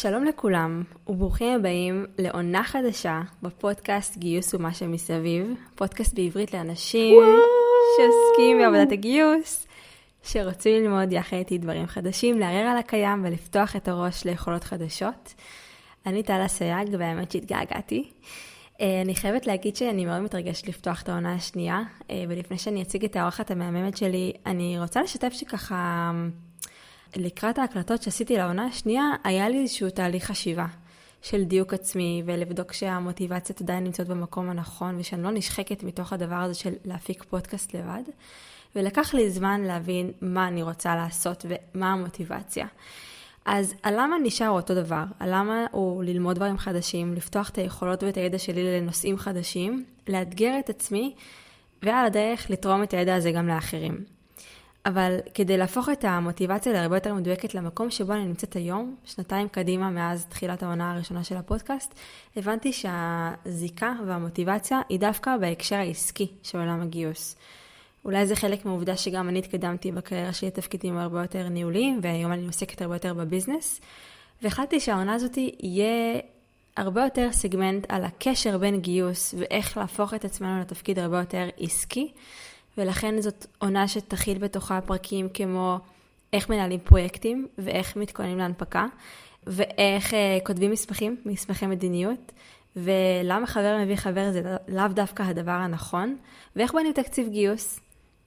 שלום 0.00 0.24
לכולם, 0.24 0.82
וברוכים 1.06 1.56
הבאים 1.56 2.06
לעונה 2.18 2.64
חדשה 2.64 3.20
בפודקאסט 3.42 4.16
גיוס 4.16 4.54
ומה 4.54 4.74
שמסביב, 4.74 5.46
פודקאסט 5.74 6.14
בעברית 6.14 6.54
לאנשים 6.54 7.22
שעוסקים 7.96 8.58
בעבודת 8.58 8.92
הגיוס, 8.92 9.66
שרוצים 10.22 10.82
ללמוד 10.82 11.12
יחד 11.12 11.36
איתי 11.36 11.58
דברים 11.58 11.86
חדשים, 11.86 12.38
לערער 12.38 12.66
על 12.66 12.76
הקיים 12.76 13.24
ולפתוח 13.24 13.76
את 13.76 13.88
הראש 13.88 14.24
ליכולות 14.24 14.64
חדשות. 14.64 15.34
אני 16.06 16.22
טלה 16.22 16.48
סייג, 16.48 16.88
והאמת 16.98 17.32
שהתגעגעתי. 17.32 18.10
אה, 18.80 19.00
אני 19.00 19.14
חייבת 19.14 19.46
להגיד 19.46 19.76
שאני 19.76 20.06
מאוד 20.06 20.20
מתרגשת 20.20 20.68
לפתוח 20.68 21.02
את 21.02 21.08
העונה 21.08 21.34
השנייה, 21.34 21.80
אה, 22.10 22.24
ולפני 22.28 22.58
שאני 22.58 22.82
אציג 22.82 23.04
את 23.04 23.16
האורחת 23.16 23.50
המהממת 23.50 23.96
שלי, 23.96 24.32
אני 24.46 24.78
רוצה 24.78 25.02
לשתף 25.02 25.32
שככה... 25.32 26.10
לקראת 27.16 27.58
ההקלטות 27.58 28.02
שעשיתי 28.02 28.36
לעונה 28.36 28.64
השנייה, 28.66 29.04
היה 29.24 29.48
לי 29.48 29.62
איזשהו 29.62 29.90
תהליך 29.90 30.24
חשיבה 30.24 30.66
של 31.22 31.44
דיוק 31.44 31.74
עצמי, 31.74 32.22
ולבדוק 32.26 32.72
שהמוטיבציות 32.72 33.60
עדיין 33.60 33.84
נמצאות 33.84 34.08
במקום 34.08 34.50
הנכון, 34.50 34.96
ושאני 34.98 35.22
לא 35.22 35.30
נשחקת 35.30 35.82
מתוך 35.82 36.12
הדבר 36.12 36.36
הזה 36.36 36.54
של 36.54 36.72
להפיק 36.84 37.24
פודקאסט 37.24 37.74
לבד. 37.74 38.02
ולקח 38.76 39.14
לי 39.14 39.30
זמן 39.30 39.60
להבין 39.60 40.12
מה 40.20 40.48
אני 40.48 40.62
רוצה 40.62 40.96
לעשות 40.96 41.46
ומה 41.48 41.92
המוטיבציה. 41.92 42.66
אז 43.44 43.74
הלמה 43.84 44.16
נשאר 44.22 44.50
אותו 44.50 44.74
דבר? 44.74 45.04
הלמה 45.20 45.66
הוא 45.70 46.04
ללמוד 46.04 46.36
דברים 46.36 46.58
חדשים, 46.58 47.14
לפתוח 47.14 47.50
את 47.50 47.58
היכולות 47.58 48.02
ואת 48.02 48.16
הידע 48.16 48.38
שלי 48.38 48.80
לנושאים 48.80 49.18
חדשים, 49.18 49.84
לאתגר 50.08 50.58
את 50.58 50.70
עצמי, 50.70 51.14
ועל 51.82 52.06
הדרך 52.06 52.50
לתרום 52.50 52.82
את 52.82 52.94
הידע 52.94 53.14
הזה 53.14 53.32
גם 53.32 53.48
לאחרים. 53.48 54.15
אבל 54.86 55.18
כדי 55.34 55.56
להפוך 55.56 55.88
את 55.88 56.04
המוטיבציה 56.04 56.72
להרבה 56.72 56.96
יותר 56.96 57.14
מדויקת 57.14 57.54
למקום 57.54 57.90
שבו 57.90 58.12
אני 58.12 58.24
נמצאת 58.24 58.56
היום, 58.56 58.96
שנתיים 59.04 59.48
קדימה 59.48 59.90
מאז 59.90 60.26
תחילת 60.26 60.62
העונה 60.62 60.92
הראשונה 60.92 61.24
של 61.24 61.36
הפודקאסט, 61.36 61.94
הבנתי 62.36 62.72
שהזיקה 62.72 63.92
והמוטיבציה 64.06 64.80
היא 64.88 65.00
דווקא 65.00 65.36
בהקשר 65.36 65.76
העסקי 65.76 66.26
של 66.42 66.58
עולם 66.58 66.80
הגיוס. 66.80 67.36
אולי 68.04 68.26
זה 68.26 68.36
חלק 68.36 68.64
מהעובדה 68.64 68.96
שגם 68.96 69.28
אני 69.28 69.38
התקדמתי 69.38 69.92
בקריירה 69.92 70.32
שלי 70.32 70.48
לתפקידים 70.48 70.98
הרבה 70.98 71.22
יותר 71.22 71.48
ניהוליים, 71.48 72.00
והיום 72.02 72.32
אני 72.32 72.46
עוסקת 72.46 72.82
הרבה 72.82 72.94
יותר 72.94 73.14
בביזנס. 73.14 73.80
והחלטתי 74.42 74.80
שהעונה 74.80 75.14
הזאת 75.14 75.38
יהיה 75.62 76.20
הרבה 76.76 77.04
יותר 77.04 77.28
סגמנט 77.32 77.86
על 77.88 78.04
הקשר 78.04 78.58
בין 78.58 78.80
גיוס 78.80 79.34
ואיך 79.38 79.76
להפוך 79.76 80.14
את 80.14 80.24
עצמנו 80.24 80.60
לתפקיד 80.60 80.98
הרבה 80.98 81.18
יותר 81.18 81.48
עסקי. 81.58 82.12
ולכן 82.78 83.20
זאת 83.20 83.46
עונה 83.58 83.88
שתכיל 83.88 84.38
בתוכה 84.38 84.80
פרקים 84.80 85.28
כמו 85.34 85.78
איך 86.32 86.50
מנהלים 86.50 86.80
פרויקטים 86.80 87.46
ואיך 87.58 87.96
מתכוננים 87.96 88.38
להנפקה, 88.38 88.86
ואיך 89.46 90.10
uh, 90.10 90.16
כותבים 90.46 90.70
מסמכים, 90.70 91.16
מסמכי 91.24 91.66
מדיניות, 91.66 92.32
ולמה 92.76 93.46
חבר 93.46 93.76
מביא 93.82 93.96
חבר 93.96 94.32
זה 94.32 94.42
לאו 94.68 94.88
דווקא 94.88 95.22
הדבר 95.22 95.50
הנכון, 95.50 96.16
ואיך 96.56 96.72
בונים 96.72 96.92
תקציב 96.92 97.28
גיוס, 97.28 97.80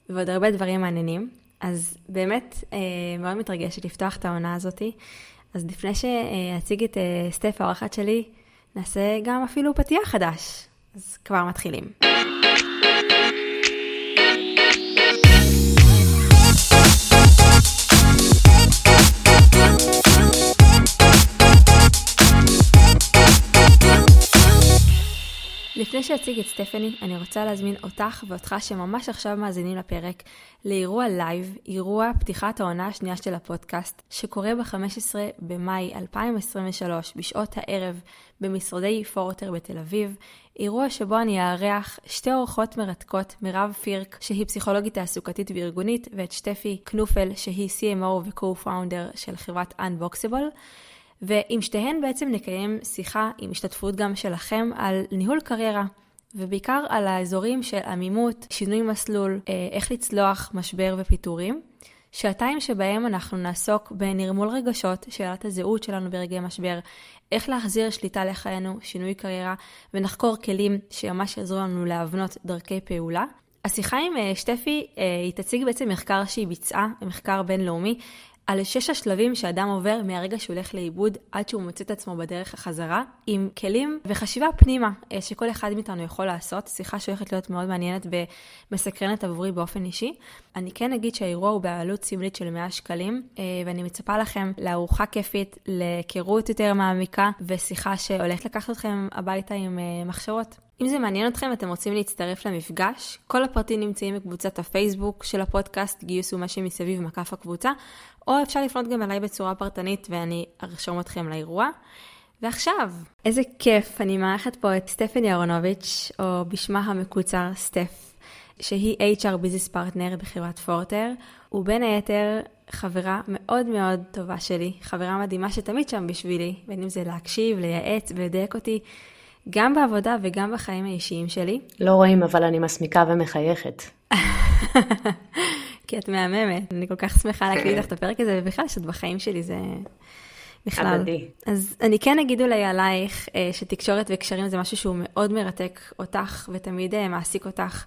ועוד 0.09 0.29
הרבה 0.29 0.51
דברים 0.51 0.81
מעניינים. 0.81 1.29
אז 1.61 1.97
באמת 2.09 2.55
uh, 2.61 2.73
מאוד 3.19 3.33
מתרגשת 3.33 3.85
לפתוח 3.85 4.15
את 4.15 4.25
העונה 4.25 4.53
הזאתי. 4.53 4.91
אז 5.53 5.65
לפני 5.65 5.91
שאציג 5.95 6.83
את 6.83 6.97
uh, 6.97 7.33
סטף 7.33 7.61
האורחת 7.61 7.93
שלי, 7.93 8.23
נעשה 8.75 9.19
גם 9.23 9.43
אפילו 9.43 9.75
פתיח 9.75 10.09
חדש. 10.09 10.67
אז 10.95 11.17
כבר 11.25 11.45
מתחילים. 11.45 11.91
לפני 25.79 26.03
שאציג 26.03 26.39
את 26.39 26.45
סטפני, 26.45 26.95
אני 27.01 27.17
רוצה 27.17 27.45
להזמין 27.45 27.75
אותך 27.83 28.23
ואותך 28.27 28.55
שממש 28.59 29.09
עכשיו 29.09 29.37
מאזינים 29.37 29.77
לפרק 29.77 30.23
לאירוע 30.65 31.07
לייב, 31.07 31.57
אירוע 31.67 32.11
פתיחת 32.19 32.59
העונה 32.59 32.87
השנייה 32.87 33.15
של 33.17 33.33
הפודקאסט, 33.33 34.01
שקורה 34.09 34.55
ב-15 34.55 35.15
במאי 35.39 35.91
2023 35.95 37.13
בשעות 37.15 37.55
הערב 37.57 38.01
במשרדי 38.41 39.03
פורטר 39.03 39.51
בתל 39.51 39.77
אביב, 39.77 40.15
אירוע 40.59 40.89
שבו 40.89 41.17
אני 41.17 41.41
אארח 41.41 41.99
שתי 42.05 42.33
אורחות 42.33 42.77
מרתקות, 42.77 43.35
מירב 43.41 43.77
פירק, 43.81 44.17
שהיא 44.21 44.45
פסיכולוגית 44.45 44.93
תעסוקתית 44.93 45.51
וארגונית, 45.55 46.07
ואת 46.13 46.31
שטפי 46.31 46.77
קנופל, 46.83 47.35
שהיא 47.35 47.69
CMO 47.69 48.05
ו-co-founder 48.05 49.17
של 49.17 49.35
חברת 49.35 49.73
Unboxable. 49.79 50.55
ועם 51.21 51.61
שתיהן 51.61 52.01
בעצם 52.01 52.29
נקיים 52.31 52.79
שיחה 52.83 53.31
עם 53.37 53.51
השתתפות 53.51 53.95
גם 53.95 54.15
שלכם 54.15 54.69
על 54.75 55.03
ניהול 55.11 55.39
קריירה. 55.39 55.85
ובעיקר 56.35 56.85
על 56.89 57.07
האזורים 57.07 57.63
של 57.63 57.77
עמימות, 57.77 58.47
שינוי 58.49 58.81
מסלול, 58.81 59.39
אה, 59.49 59.67
איך 59.71 59.91
לצלוח 59.91 60.51
משבר 60.53 60.95
ופיטורים. 60.97 61.61
שעתיים 62.11 62.59
שבהם 62.59 63.05
אנחנו 63.05 63.37
נעסוק 63.37 63.91
בנרמול 63.91 64.47
רגשות, 64.49 65.05
שאלת 65.09 65.45
הזהות 65.45 65.83
שלנו 65.83 66.09
ברגעי 66.09 66.39
משבר, 66.39 66.79
איך 67.31 67.49
להחזיר 67.49 67.89
שליטה 67.89 68.25
לחיינו, 68.25 68.77
שינוי 68.81 69.13
קריירה, 69.13 69.55
ונחקור 69.93 70.35
כלים 70.43 70.79
שממש 70.89 71.37
יעזרו 71.37 71.59
לנו 71.59 71.85
להבנות 71.85 72.37
דרכי 72.45 72.81
פעולה. 72.81 73.25
השיחה 73.65 73.97
עם 73.97 74.17
אה, 74.17 74.35
שטפי, 74.35 74.87
אה, 74.97 75.03
היא 75.23 75.33
תציג 75.33 75.65
בעצם 75.65 75.89
מחקר 75.89 76.25
שהיא 76.25 76.47
ביצעה, 76.47 76.87
מחקר 77.01 77.43
בינלאומי, 77.43 77.99
על 78.49 78.63
שש 78.63 78.89
השלבים 78.89 79.35
שאדם 79.35 79.67
עובר 79.67 80.01
מהרגע 80.03 80.39
שהוא 80.39 80.53
הולך 80.53 80.75
לאיבוד 80.75 81.17
עד 81.31 81.49
שהוא 81.49 81.61
מוצא 81.61 81.83
את 81.83 81.91
עצמו 81.91 82.15
בדרך 82.17 82.53
החזרה, 82.53 83.03
עם 83.27 83.49
כלים 83.57 83.99
וחשיבה 84.05 84.47
פנימה 84.57 84.89
אה, 85.11 85.21
שכל 85.21 85.49
אחד 85.49 85.73
מאיתנו 85.73 86.03
יכול 86.03 86.25
לעשות. 86.25 86.67
שיחה 86.67 86.99
שהולכת 86.99 87.31
להיות 87.31 87.49
מאוד 87.49 87.67
מעניינת 87.67 88.07
ומסקרנת 88.71 89.23
עבורי 89.23 89.51
באופן 89.51 89.85
אישי. 89.85 90.13
אני 90.55 90.71
כן 90.71 90.93
אגיד 90.93 91.15
שהאירוע 91.15 91.49
הוא 91.49 91.61
בעלות 91.61 92.05
סמלית 92.05 92.35
של 92.35 92.49
100 92.49 92.71
שקלים, 92.71 93.23
אה, 93.39 93.43
ואני 93.65 93.83
מצפה 93.83 94.17
לכם 94.17 94.51
לארוחה 94.57 95.05
כיפית, 95.05 95.57
להיכרות 95.67 96.49
יותר 96.49 96.73
מעמיקה, 96.73 97.29
ושיחה 97.41 97.97
שהולכת 97.97 98.45
לקחת 98.45 98.69
אתכם 98.69 99.07
הביתה 99.11 99.55
עם 99.55 99.79
אה, 99.79 100.05
מחשבות. 100.05 100.55
אם 100.81 100.87
זה 100.87 100.99
מעניין 100.99 101.27
אתכם 101.27 101.47
ואתם 101.49 101.69
רוצים 101.69 101.93
להצטרף 101.93 102.45
למפגש, 102.45 103.19
כל 103.27 103.43
הפרטים 103.43 103.79
נמצאים 103.79 104.15
בקבוצת 104.15 104.59
הפייסבוק 104.59 105.23
של 105.23 105.41
הפודקאסט, 105.41 106.03
גיוס 106.03 106.33
ומה 106.33 106.47
שמסביב 106.47 107.01
מקף 107.01 107.33
הקבוצה, 107.33 107.71
או 108.29 108.33
אפשר 108.43 108.63
לפנות 108.63 108.87
גם 108.87 109.01
אליי 109.01 109.19
בצורה 109.19 109.55
פרטנית 109.55 110.07
ואני 110.09 110.45
ארשום 110.63 110.99
אתכם 110.99 111.29
לאירוע. 111.29 111.69
ועכשיו, 112.41 112.91
איזה 113.25 113.41
כיף, 113.59 114.01
אני 114.01 114.17
מארחת 114.17 114.55
פה 114.55 114.77
את 114.77 114.87
סטפני 114.87 115.31
אהרונוביץ', 115.31 116.11
או 116.19 116.45
בשמה 116.47 116.79
המקוצר 116.79 117.51
סטף, 117.55 118.15
שהיא 118.59 118.95
HR 119.23 119.37
business 119.37 119.67
partner 119.67 120.15
בחברת 120.17 120.59
פורטר, 120.59 121.11
ובין 121.51 121.83
היתר 121.83 122.39
חברה 122.69 123.21
מאוד 123.27 123.65
מאוד 123.65 124.03
טובה 124.11 124.39
שלי, 124.39 124.73
חברה 124.81 125.17
מדהימה 125.17 125.51
שתמיד 125.51 125.89
שם 125.89 126.07
בשבילי, 126.07 126.55
בין 126.67 126.83
אם 126.83 126.89
זה 126.89 127.03
להקשיב, 127.03 127.59
לייעץ 127.59 128.11
ולדייק 128.15 128.55
אותי. 128.55 128.79
גם 129.49 129.73
בעבודה 129.73 130.15
וגם 130.21 130.51
בחיים 130.53 130.85
האישיים 130.85 131.27
שלי. 131.27 131.59
לא 131.79 131.91
רואים, 131.91 132.23
אבל 132.23 132.43
אני 132.43 132.59
מסמיקה 132.59 133.05
ומחייכת. 133.07 133.83
כי 135.89 135.97
את 135.97 136.09
מהממת. 136.09 136.73
אני 136.73 136.87
כל 136.87 136.95
כך 136.95 137.21
שמחה 137.21 137.55
להקליט 137.55 137.77
לך 137.77 137.85
את 137.85 137.91
הפרק 137.91 138.19
הזה, 138.19 138.39
ובכלל 138.41 138.67
שאת 138.67 138.85
בחיים 138.85 139.19
שלי 139.19 139.43
זה... 139.43 139.57
בכלל. 140.65 140.85
הדדי. 140.85 141.25
אז 141.45 141.75
אני 141.81 141.99
כן 141.99 142.19
אגיד 142.19 142.41
אולי 142.41 142.63
עלייך 142.63 143.29
אה, 143.35 143.49
שתקשורת 143.53 144.11
וקשרים 144.13 144.49
זה 144.49 144.57
משהו 144.57 144.77
שהוא 144.77 144.95
מאוד 144.99 145.33
מרתק 145.33 145.79
אותך 145.99 146.49
ותמיד 146.53 146.95
אה, 146.95 147.07
מעסיק 147.07 147.45
אותך. 147.45 147.85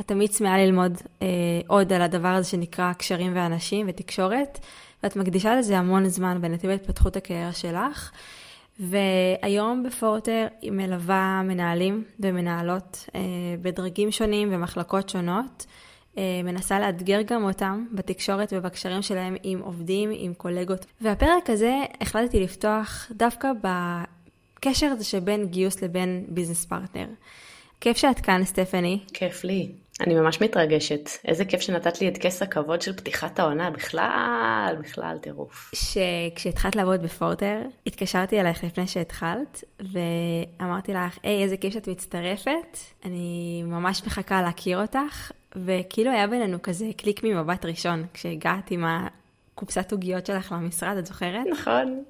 את 0.00 0.06
תמיד 0.06 0.30
צמאה 0.30 0.58
ללמוד 0.58 0.98
אה, 1.22 1.26
עוד 1.66 1.92
על 1.92 2.02
הדבר 2.02 2.28
הזה 2.28 2.48
שנקרא 2.48 2.92
קשרים 2.92 3.36
ואנשים 3.36 3.86
ותקשורת, 3.88 4.58
ואת 5.02 5.16
מקדישה 5.16 5.56
לזה 5.56 5.78
המון 5.78 6.08
זמן 6.08 6.38
בנתיב 6.40 6.70
התפתחות 6.70 7.16
הקריירה 7.16 7.52
שלך. 7.52 8.10
והיום 8.80 9.82
בפורטר 9.82 10.46
היא 10.62 10.72
מלווה 10.72 11.42
מנהלים 11.44 12.04
ומנהלות 12.20 13.08
אה, 13.14 13.20
בדרגים 13.62 14.10
שונים 14.10 14.48
ומחלקות 14.52 15.08
שונות. 15.08 15.66
אה, 16.18 16.42
מנסה 16.44 16.80
לאתגר 16.80 17.22
גם 17.22 17.44
אותם 17.44 17.86
בתקשורת 17.92 18.52
ובקשרים 18.56 19.02
שלהם 19.02 19.36
עם 19.42 19.60
עובדים, 19.60 20.10
עם 20.14 20.34
קולגות. 20.34 20.86
והפרק 21.00 21.50
הזה 21.50 21.74
החלטתי 22.00 22.40
לפתוח 22.40 23.06
דווקא 23.10 23.48
בקשר 24.58 24.86
הזה 24.86 25.04
שבין 25.04 25.46
גיוס 25.46 25.82
לבין 25.82 26.24
business 26.28 26.64
partner. 26.64 27.06
כיף 27.80 27.96
שאת 27.96 28.20
כאן, 28.20 28.44
סטפני. 28.44 28.98
כיף 29.14 29.44
לי. 29.44 29.72
אני 30.00 30.14
ממש 30.14 30.40
מתרגשת. 30.40 31.10
איזה 31.24 31.44
כיף 31.44 31.60
שנתת 31.60 32.00
לי 32.00 32.08
את 32.08 32.18
כס 32.18 32.42
הכבוד 32.42 32.82
של 32.82 32.92
פתיחת 32.92 33.38
העונה. 33.38 33.70
בכלל, 33.70 34.76
בכלל 34.80 35.18
טירוף. 35.20 35.70
שכשהתחלת 35.74 36.76
לעבוד 36.76 37.02
בפורטר, 37.02 37.60
התקשרתי 37.86 38.40
אלייך 38.40 38.64
לפני 38.64 38.86
שהתחלת, 38.86 39.64
ואמרתי 39.80 40.92
לך, 40.92 41.18
היי, 41.22 41.42
איזה 41.42 41.56
כיף 41.56 41.74
שאת 41.74 41.88
מצטרפת. 41.88 42.78
אני 43.04 43.62
ממש 43.66 44.02
מחכה 44.06 44.42
להכיר 44.42 44.82
אותך, 44.82 45.32
וכאילו 45.56 46.10
היה 46.10 46.26
בינינו 46.26 46.62
כזה 46.62 46.86
קליק 46.96 47.24
ממבט 47.24 47.64
ראשון, 47.64 48.06
כשהגעת 48.14 48.70
עם 48.70 48.84
הקופסת 48.84 49.92
עוגיות 49.92 50.26
שלך 50.26 50.52
למשרד, 50.52 50.96
את 50.96 51.06
זוכרת? 51.06 51.46
נכון. 51.50 52.02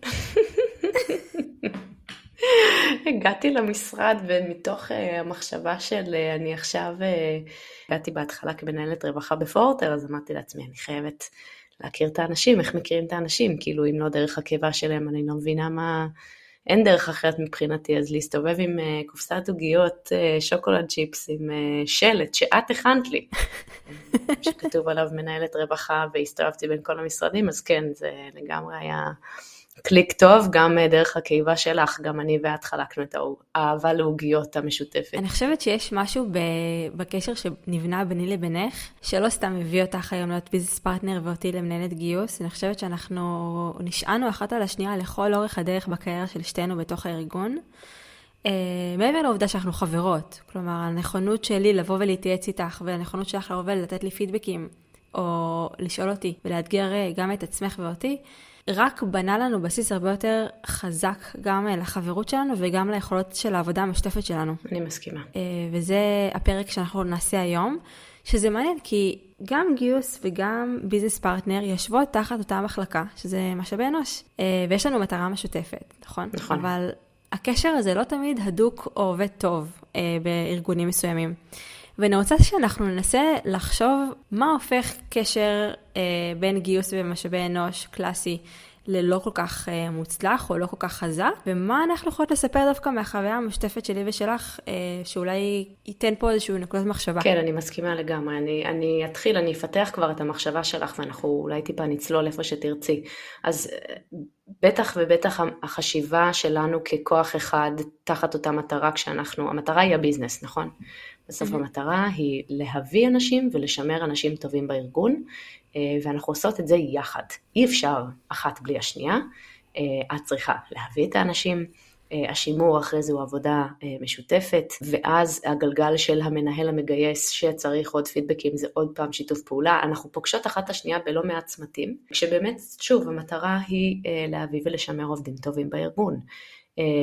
הגעתי 3.06 3.50
למשרד 3.50 4.16
ומתוך 4.28 4.90
uh, 4.90 4.94
המחשבה 4.94 5.80
של 5.80 6.04
uh, 6.04 6.40
אני 6.40 6.54
עכשיו, 6.54 6.94
uh, 6.98 7.50
הגעתי 7.88 8.10
בהתחלה 8.10 8.54
כמנהלת 8.54 9.04
רווחה 9.04 9.36
בפורטר, 9.36 9.94
אז 9.94 10.06
אמרתי 10.10 10.34
לעצמי, 10.34 10.64
אני 10.64 10.76
חייבת 10.76 11.24
להכיר 11.80 12.08
את 12.08 12.18
האנשים, 12.18 12.60
איך 12.60 12.74
מכירים 12.74 13.04
את 13.06 13.12
האנשים, 13.12 13.56
כאילו 13.60 13.86
אם 13.86 14.00
לא 14.00 14.08
דרך 14.08 14.38
הקיבה 14.38 14.72
שלהם, 14.72 15.08
אני 15.08 15.26
לא 15.26 15.34
מבינה 15.34 15.68
מה, 15.68 16.06
אין 16.66 16.84
דרך 16.84 17.08
אחרת 17.08 17.38
מבחינתי, 17.38 17.98
אז 17.98 18.12
להסתובב 18.12 18.54
עם 18.58 18.78
uh, 18.78 18.82
קופסת 19.06 19.48
עוגיות 19.48 20.08
uh, 20.12 20.40
שוקולד 20.40 20.88
צ'יפס 20.88 21.28
עם 21.28 21.50
uh, 21.50 21.86
שלט 21.86 22.34
שאת 22.34 22.70
הכנת 22.70 23.08
לי, 23.08 23.28
שכתוב 24.42 24.88
עליו 24.88 25.06
מנהלת 25.12 25.56
רווחה 25.56 26.06
והסתובבתי 26.14 26.68
בין 26.68 26.82
כל 26.82 26.98
המשרדים, 26.98 27.48
אז 27.48 27.60
כן, 27.60 27.84
זה 27.92 28.10
לגמרי 28.34 28.76
היה... 28.76 29.02
קליק 29.82 30.12
טוב, 30.12 30.48
גם 30.50 30.78
אה, 30.78 30.88
דרך 30.88 31.16
הקיבה 31.16 31.56
שלך, 31.56 32.00
גם 32.00 32.20
אני 32.20 32.38
ואת 32.42 32.64
חלקנו 32.64 33.02
את 33.02 33.14
האהבה 33.54 33.92
לעוגיות 33.92 34.56
המשותפת. 34.56 35.14
אני 35.14 35.28
חושבת 35.28 35.60
שיש 35.60 35.92
משהו 35.92 36.26
בקשר 36.96 37.32
שנבנה 37.34 38.04
ביני 38.04 38.26
לבינך, 38.26 38.74
שלא 39.02 39.28
סתם 39.28 39.56
הביא 39.60 39.82
אותך 39.82 40.12
היום 40.12 40.30
להיות 40.30 40.50
business 40.52 40.78
partner 40.78 41.20
ואותי 41.24 41.52
למנהלת 41.52 41.94
גיוס, 41.94 42.40
אני 42.40 42.50
חושבת 42.50 42.78
שאנחנו 42.78 43.74
נשענו 43.80 44.28
אחת 44.28 44.52
על 44.52 44.62
השנייה 44.62 44.96
לכל 44.96 45.34
אורך 45.34 45.58
הדרך 45.58 45.88
בקריירה 45.88 46.26
של 46.26 46.42
שתינו 46.42 46.76
בתוך 46.76 47.06
הארגון. 47.06 47.58
Uh, 48.44 48.50
מעבר 48.98 49.22
לעובדה 49.22 49.48
שאנחנו 49.48 49.72
חברות, 49.72 50.40
כלומר 50.52 50.72
הנכונות 50.72 51.44
שלי 51.44 51.72
לבוא 51.72 51.96
ולהתייעץ 52.00 52.48
איתך, 52.48 52.82
והנכונות 52.84 53.28
שלך 53.28 53.50
לבוא 53.50 53.62
ולתת 53.66 54.04
לי 54.04 54.10
פידבקים, 54.10 54.68
או 55.14 55.68
לשאול 55.78 56.10
אותי 56.10 56.34
ולאתגר 56.44 56.92
אה, 56.92 57.10
גם 57.16 57.32
את 57.32 57.42
עצמך 57.42 57.80
ואותי, 57.82 58.18
רק 58.74 59.02
בנה 59.02 59.38
לנו 59.38 59.62
בסיס 59.62 59.92
הרבה 59.92 60.10
יותר 60.10 60.46
חזק 60.66 61.18
גם 61.40 61.66
לחברות 61.66 62.28
שלנו 62.28 62.54
וגם 62.56 62.90
ליכולות 62.90 63.34
של 63.34 63.54
העבודה 63.54 63.82
המשותפת 63.82 64.22
שלנו. 64.22 64.54
אני 64.72 64.80
מסכימה. 64.80 65.20
אה, 65.36 65.40
וזה 65.72 66.30
הפרק 66.34 66.70
שאנחנו 66.70 67.04
נעשה 67.04 67.40
היום, 67.40 67.78
שזה 68.24 68.50
מעניין 68.50 68.78
כי 68.84 69.18
גם 69.44 69.66
גיוס 69.76 70.20
וגם 70.24 70.78
business 70.82 71.18
partner 71.18 71.62
יושבות 71.62 72.08
תחת 72.12 72.38
אותה 72.38 72.60
מחלקה, 72.60 73.04
שזה 73.16 73.52
משאבי 73.56 73.86
אנוש, 73.86 74.22
אה, 74.40 74.44
ויש 74.68 74.86
לנו 74.86 74.98
מטרה 74.98 75.28
משותפת, 75.28 75.94
נכון? 76.04 76.28
נכון. 76.32 76.58
אבל 76.58 76.90
הקשר 77.32 77.68
הזה 77.68 77.94
לא 77.94 78.04
תמיד 78.04 78.40
הדוק 78.42 78.92
או 78.96 79.02
עובד 79.02 79.26
טוב 79.26 79.80
אה, 79.96 80.00
בארגונים 80.22 80.88
מסוימים. 80.88 81.34
ואני 81.98 82.16
רוצה 82.16 82.34
שאנחנו 82.42 82.86
ננסה 82.86 83.22
לחשוב 83.44 84.12
מה 84.30 84.52
הופך 84.52 84.94
קשר 85.10 85.70
אה, 85.96 86.02
בין 86.38 86.60
גיוס 86.60 86.90
ומשאבי 86.92 87.46
אנוש 87.46 87.86
קלאסי 87.86 88.38
ללא 88.88 89.18
כל 89.24 89.30
כך 89.34 89.68
אה, 89.68 89.90
מוצלח 89.90 90.50
או 90.50 90.58
לא 90.58 90.66
כל 90.66 90.76
כך 90.78 90.92
חזק, 90.92 91.32
ומה 91.46 91.84
אנחנו 91.84 92.08
יכולות 92.08 92.30
לספר 92.30 92.64
דווקא 92.68 92.88
מהחוויה 92.88 93.36
המשותפת 93.36 93.84
שלי 93.84 94.02
ושלך, 94.06 94.60
אה, 94.68 94.72
שאולי 95.04 95.68
ייתן 95.86 96.14
פה 96.18 96.30
איזשהו 96.30 96.58
נקודת 96.58 96.86
מחשבה. 96.86 97.20
כן, 97.20 97.36
אני 97.36 97.52
מסכימה 97.52 97.94
לגמרי. 97.94 98.38
אני, 98.38 98.64
אני 98.64 99.04
אתחיל, 99.04 99.36
אני 99.36 99.52
אפתח 99.52 99.90
כבר 99.92 100.10
את 100.10 100.20
המחשבה 100.20 100.64
שלך, 100.64 100.94
ואנחנו 100.98 101.28
אולי 101.28 101.62
טיפה 101.62 101.86
נצלול 101.86 102.26
איפה 102.26 102.44
שתרצי. 102.44 103.04
אז 103.44 103.70
אה, 103.72 103.96
בטח 104.62 104.96
ובטח 104.96 105.40
החשיבה 105.62 106.32
שלנו 106.32 106.78
ככוח 106.84 107.36
אחד 107.36 107.70
תחת 108.04 108.34
אותה 108.34 108.50
מטרה 108.50 108.92
כשאנחנו, 108.92 109.50
המטרה 109.50 109.82
היא 109.82 109.94
הביזנס, 109.94 110.42
נכון? 110.42 110.70
בסוף 111.28 111.50
mm-hmm. 111.50 111.54
המטרה 111.54 112.08
היא 112.16 112.42
להביא 112.48 113.08
אנשים 113.08 113.50
ולשמר 113.52 114.04
אנשים 114.04 114.36
טובים 114.36 114.68
בארגון, 114.68 115.22
אה, 115.76 115.80
ואנחנו 116.02 116.30
עושות 116.30 116.60
את 116.60 116.68
זה 116.68 116.76
יחד. 116.76 117.22
אי 117.56 117.64
אפשר 117.64 118.02
אחת 118.28 118.60
בלי 118.62 118.78
השנייה. 118.78 119.18
אה, 119.76 119.82
את 120.16 120.24
צריכה 120.24 120.54
להביא 120.70 121.06
את 121.06 121.16
האנשים, 121.16 121.66
אה, 122.12 122.30
השימור 122.30 122.78
אחרי 122.78 123.02
זה 123.02 123.12
הוא 123.12 123.22
עבודה 123.22 123.66
משותפת, 124.00 124.72
ואז 124.82 125.42
הגלגל 125.46 125.96
של 125.96 126.20
המנהל 126.20 126.68
המגייס 126.68 127.30
שצריך 127.30 127.90
עוד 127.90 128.08
פידבקים 128.08 128.56
זה 128.56 128.66
עוד 128.74 128.92
פעם 128.94 129.12
שיתוף 129.12 129.42
פעולה. 129.42 129.80
אנחנו 129.82 130.12
פוגשות 130.12 130.46
אחת 130.46 130.64
את 130.64 130.70
השנייה 130.70 130.98
בלא 131.06 131.22
מעט 131.24 131.46
צמתים, 131.46 131.96
כשבאמת, 132.10 132.60
שוב, 132.80 133.08
המטרה 133.08 133.58
היא 133.68 134.02
להביא 134.28 134.60
ולשמר 134.64 135.04
עובדים 135.04 135.36
טובים 135.36 135.70
בארגון. 135.70 136.20